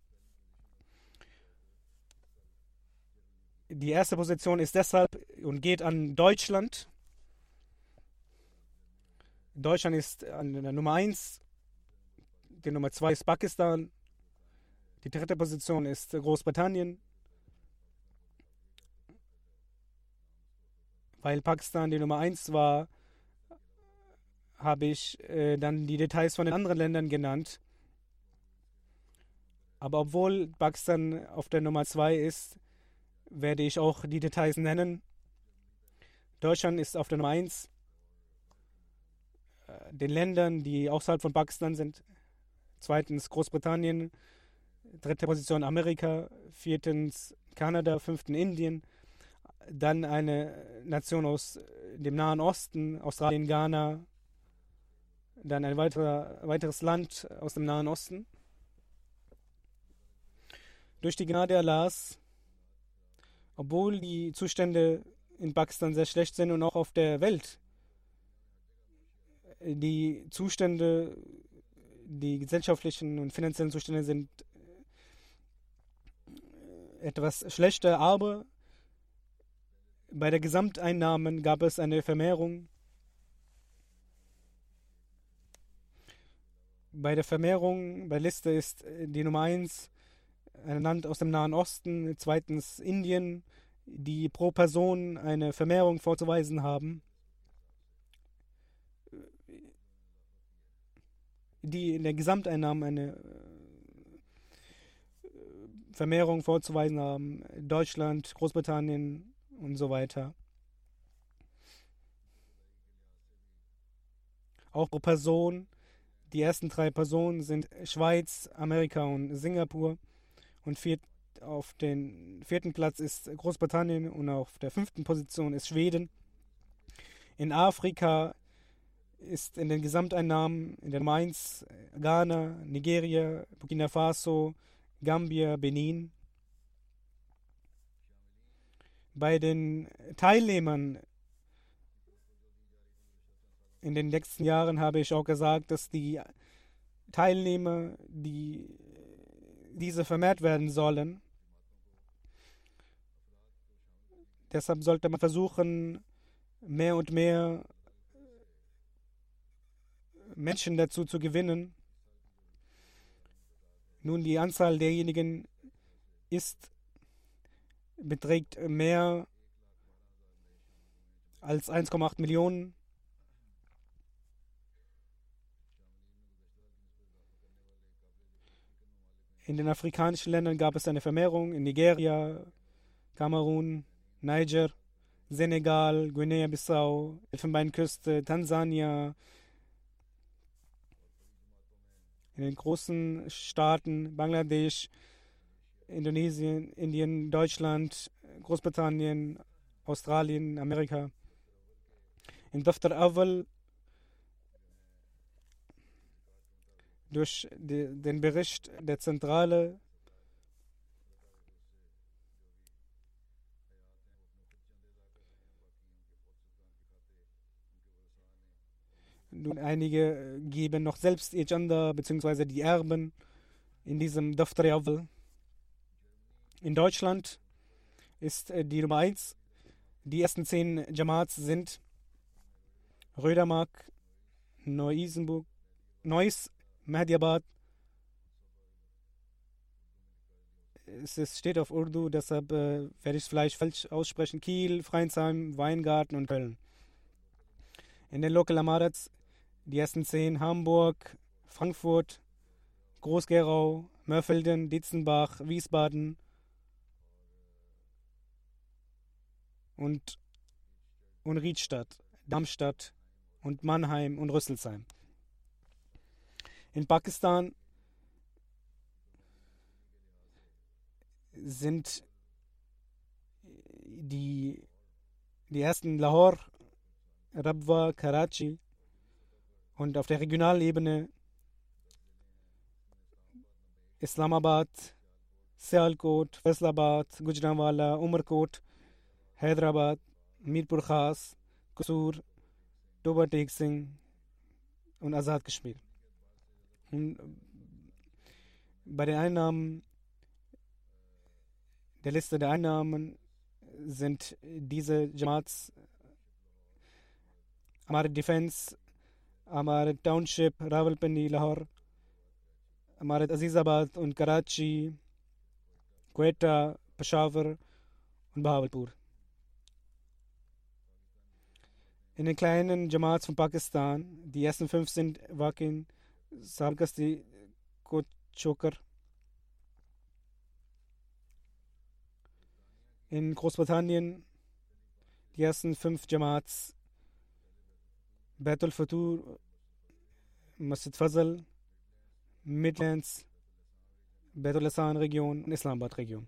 [3.70, 5.14] Die erste Position ist deshalb
[5.44, 6.88] und geht an Deutschland.
[9.56, 11.42] Deutschland ist an der Nummer 1.
[12.64, 13.92] Die Nummer 2 ist Pakistan.
[15.04, 16.98] Die dritte Position ist Großbritannien.
[21.22, 22.88] Weil Pakistan die Nummer 1 war,
[24.58, 27.60] habe ich äh, dann die Details von den anderen Ländern genannt.
[29.80, 32.58] Aber obwohl Pakistan auf der Nummer 2 ist,
[33.30, 35.02] werde ich auch die Details nennen.
[36.40, 37.70] Deutschland ist auf der Nummer 1.
[39.68, 42.04] Äh, den Ländern, die außerhalb von Pakistan sind.
[42.80, 44.12] Zweitens Großbritannien.
[45.02, 46.30] Dritte Position Amerika.
[46.52, 48.00] Viertens Kanada.
[48.00, 48.84] Fünftens Indien.
[49.70, 51.60] Dann eine Nation aus
[51.96, 54.00] dem Nahen Osten, Australien, Ghana.
[55.44, 58.26] Dann ein weiterer, weiteres Land aus dem Nahen Osten.
[61.02, 62.18] Durch die Gnade Allahs
[63.58, 65.04] obwohl die Zustände
[65.40, 67.60] in Pakistan sehr schlecht sind und auch auf der Welt.
[69.60, 71.18] Die Zustände,
[72.06, 74.30] die gesellschaftlichen und finanziellen Zustände sind
[77.02, 78.46] äh, etwas schlechter, aber
[80.12, 82.70] bei der Gesamteinnahmen gab es eine Vermehrung.
[86.92, 89.90] Bei der Vermehrung, bei Liste ist die Nummer 1
[90.66, 93.44] ein Land aus dem Nahen Osten, zweitens Indien,
[93.86, 97.02] die pro Person eine Vermehrung vorzuweisen haben,
[101.62, 103.14] die in der Gesamteinnahmen eine
[105.24, 105.28] äh,
[105.92, 110.34] Vermehrung vorzuweisen haben, Deutschland, Großbritannien und so weiter.
[114.72, 115.68] Auch pro Person,
[116.34, 119.98] die ersten drei Personen sind Schweiz, Amerika und Singapur.
[120.68, 121.00] Und viert,
[121.40, 126.10] auf den vierten Platz ist Großbritannien und auf der fünften Position ist Schweden.
[127.38, 128.36] In Afrika
[129.20, 131.66] ist in den Gesamteinnahmen in der Mainz
[131.98, 134.56] Ghana, Nigeria, Burkina Faso,
[135.02, 136.12] Gambia, Benin.
[139.14, 139.88] Bei den
[140.18, 141.00] Teilnehmern
[143.80, 146.20] in den letzten Jahren habe ich auch gesagt, dass die
[147.14, 148.68] Teilnehmer, die
[149.78, 151.22] diese vermehrt werden sollen.
[154.52, 156.04] Deshalb sollte man versuchen,
[156.62, 157.64] mehr und mehr
[160.36, 161.74] Menschen dazu zu gewinnen.
[164.02, 165.48] Nun, die Anzahl derjenigen
[166.30, 166.72] ist,
[167.98, 169.28] beträgt mehr
[171.42, 172.74] als 1,8 Millionen.
[179.48, 182.46] In den afrikanischen Ländern gab es eine Vermehrung in Nigeria,
[183.16, 183.86] Kamerun,
[184.20, 184.72] Niger,
[185.30, 189.16] Senegal, Guinea-Bissau, Elfenbeinküste, Tansania.
[192.36, 194.90] In den großen Staaten Bangladesch,
[195.88, 198.12] Indonesien, Indien, Deutschland,
[198.44, 199.40] Großbritannien,
[199.86, 201.10] Australien, Amerika.
[202.52, 203.46] In Daftar Awal
[207.12, 209.80] durch die, den Bericht der Zentrale
[219.30, 222.46] Nun, einige geben noch selbst ihr Gender bzw.
[222.46, 223.14] die Erben
[223.86, 224.84] in diesem Daftar
[226.62, 227.40] In Deutschland
[228.20, 229.36] ist äh, die Nummer 1.
[230.06, 231.80] Die ersten zehn Jamats sind
[233.16, 233.92] Rödermark,
[234.66, 235.46] Neu-Isenburg,
[236.04, 236.50] Neuss,
[236.88, 237.44] Mahdiabad.
[240.86, 244.40] Es steht auf Urdu, deshalb äh, werde ich es vielleicht falsch aussprechen.
[244.40, 246.58] Kiel, Freinsheim, Weingarten und Köln.
[248.10, 249.12] In den Local Amarats
[249.66, 252.22] die ersten zehn Hamburg, Frankfurt,
[253.02, 256.16] Groß-Gerau, Mörfelden, Dietzenbach, Wiesbaden
[259.76, 260.18] und,
[261.24, 262.94] und Riedstadt, Darmstadt
[263.42, 264.86] und Mannheim und Rüsselsheim.
[266.78, 267.56] In Pakistan
[271.34, 272.04] sind
[273.84, 274.62] die,
[275.50, 276.38] die ersten Lahore,
[277.34, 278.60] Rabwa, Karachi
[279.78, 281.10] und auf der Regionalebene
[284.00, 284.70] Islamabad,
[285.56, 288.62] Sialkot, Faisalabad, Gujranwala, Umarkot,
[289.38, 289.98] Hyderabad,
[290.42, 291.36] Mirpur Khas,
[291.74, 292.22] Kusur,
[293.02, 293.88] Toba Singh
[295.00, 295.87] und Azad Kashmir.
[296.92, 297.18] Und
[298.86, 299.84] bei den Einnahmen,
[302.04, 303.18] der Liste der Einnahmen
[303.86, 305.72] sind diese Jamaats
[307.88, 308.78] Amar Defense,
[309.46, 311.68] Amar Township, Rawalpindi, Lahore,
[313.00, 314.94] Amar Azizabad und Karachi,
[316.14, 317.58] Quetta, Peshawar
[318.36, 318.92] und Bahawalpur.
[322.16, 325.86] In den kleinen Jamaats von Pakistan, die ersten fünf sind Wakin,
[326.32, 327.24] Sargasti
[328.36, 328.72] Choker.
[333.10, 334.24] In Großbritannien
[335.36, 336.76] die ersten fünf Jamaats
[338.40, 339.40] Baitul Fatur,
[340.58, 341.44] Masjid Fazal,
[342.44, 343.26] Midlands,
[344.36, 346.28] Baitul Hassan Region und Islamabad Region.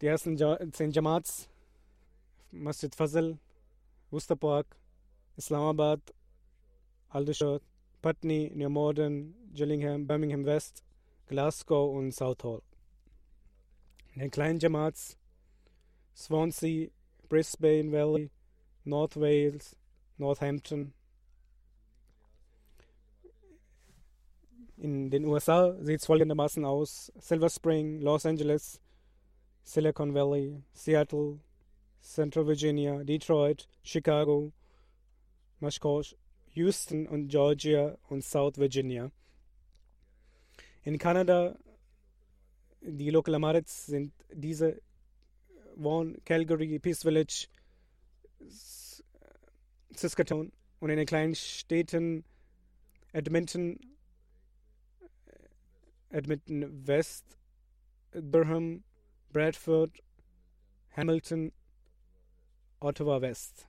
[0.00, 0.38] Die ersten
[0.72, 1.48] zehn Jamaats,
[2.52, 3.38] Masjid Fazal,
[4.10, 4.76] Worcester Park,
[5.36, 6.00] Islamabad,
[7.10, 7.62] Aldershot,
[8.02, 10.82] Putney, New Morden, Gillingham, Birmingham West,
[11.26, 12.62] Glasgow und Southall.
[14.14, 15.16] In den kleinen Jamaats
[16.14, 16.88] Swansea,
[17.28, 18.30] Brisbane Valley,
[18.84, 19.76] North Wales,
[20.18, 20.92] Northampton.
[24.76, 28.80] In den USA sieht es folgendermaßen aus: Silver Spring, Los Angeles,
[29.62, 31.38] Silicon Valley, Seattle,
[32.00, 34.52] Central Virginia, Detroit, Chicago,
[35.60, 36.16] Mushkosh,
[36.54, 39.10] Houston und Georgia und South Virginia.
[40.82, 41.58] In Kanada,
[42.80, 44.80] die Local Amarets sind diese
[45.76, 47.46] Vaughan, Calgary, Peace Village,
[49.90, 52.24] Saskatoon und in den kleinen Städten
[53.12, 53.78] Edmonton,
[56.10, 57.24] Edmonton West,
[58.12, 58.82] Durham,
[59.32, 60.02] Bradford,
[60.96, 61.52] Hamilton,
[62.80, 63.67] Ottawa West.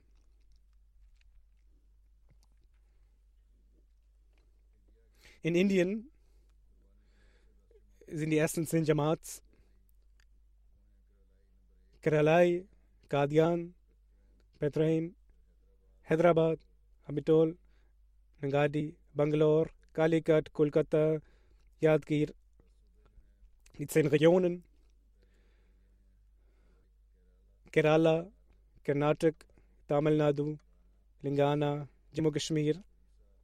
[5.42, 6.10] In Indien
[8.06, 9.42] sind die ersten zehn Jamats
[12.02, 12.66] Keralai,
[13.08, 13.74] Kadian,
[14.58, 15.14] Petraim,
[16.02, 16.58] Hyderabad,
[17.08, 17.56] Amitol,
[18.42, 21.22] Nangadi, Bangalore, Calicut, Kolkata,
[21.80, 22.34] Yadgir,
[23.78, 24.62] die zehn Regionen,
[27.72, 28.30] Kerala,
[28.84, 29.46] Karnataka,
[29.88, 30.58] Tamil Nadu,
[31.24, 32.82] Lingana, Jammu Kashmir,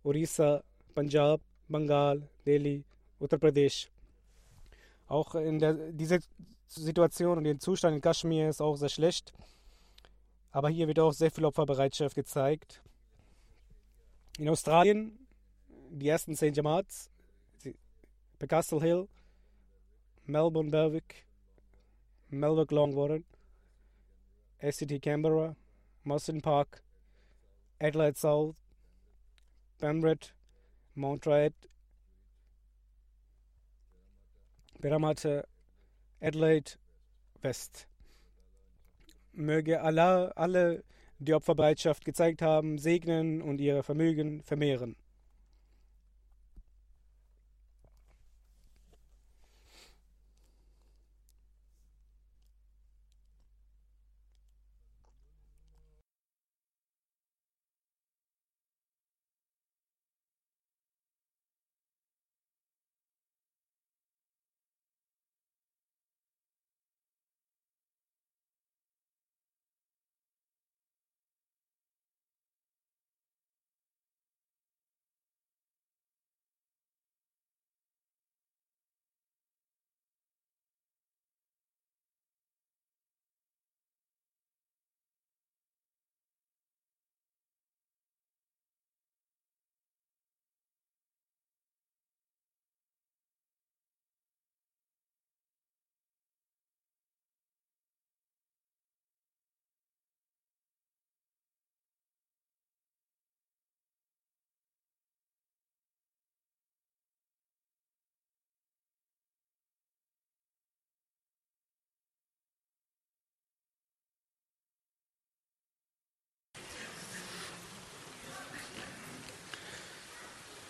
[0.05, 0.63] Orissa,
[0.95, 2.85] Punjab, Bengal, Delhi,
[3.19, 3.89] Uttar Pradesh.
[5.09, 6.21] Auch in der, diese
[6.67, 9.33] Situation und der Zustand in Kaschmir ist auch sehr schlecht.
[10.51, 12.83] Aber hier wird auch sehr viel Opferbereitschaft gezeigt.
[14.39, 15.19] In Australien,
[15.91, 17.11] die ersten zehn Jamats,
[18.49, 19.09] Castle Hill,
[20.27, 21.27] Melbourne Berwick,
[22.29, 23.25] Melbourne Longwarren,
[24.61, 25.57] ACT Canberra,
[26.05, 26.83] Moston Park,
[27.79, 28.55] Adelaide South,
[29.79, 30.36] Penrith,
[30.97, 31.55] Montreat,
[34.81, 35.45] Parramatta,
[36.21, 36.73] Adelaide
[37.43, 37.87] West.
[39.33, 40.85] Möge Allah alle,
[41.19, 44.97] die Opferbereitschaft gezeigt haben, segnen und ihr Vermögen vermehren.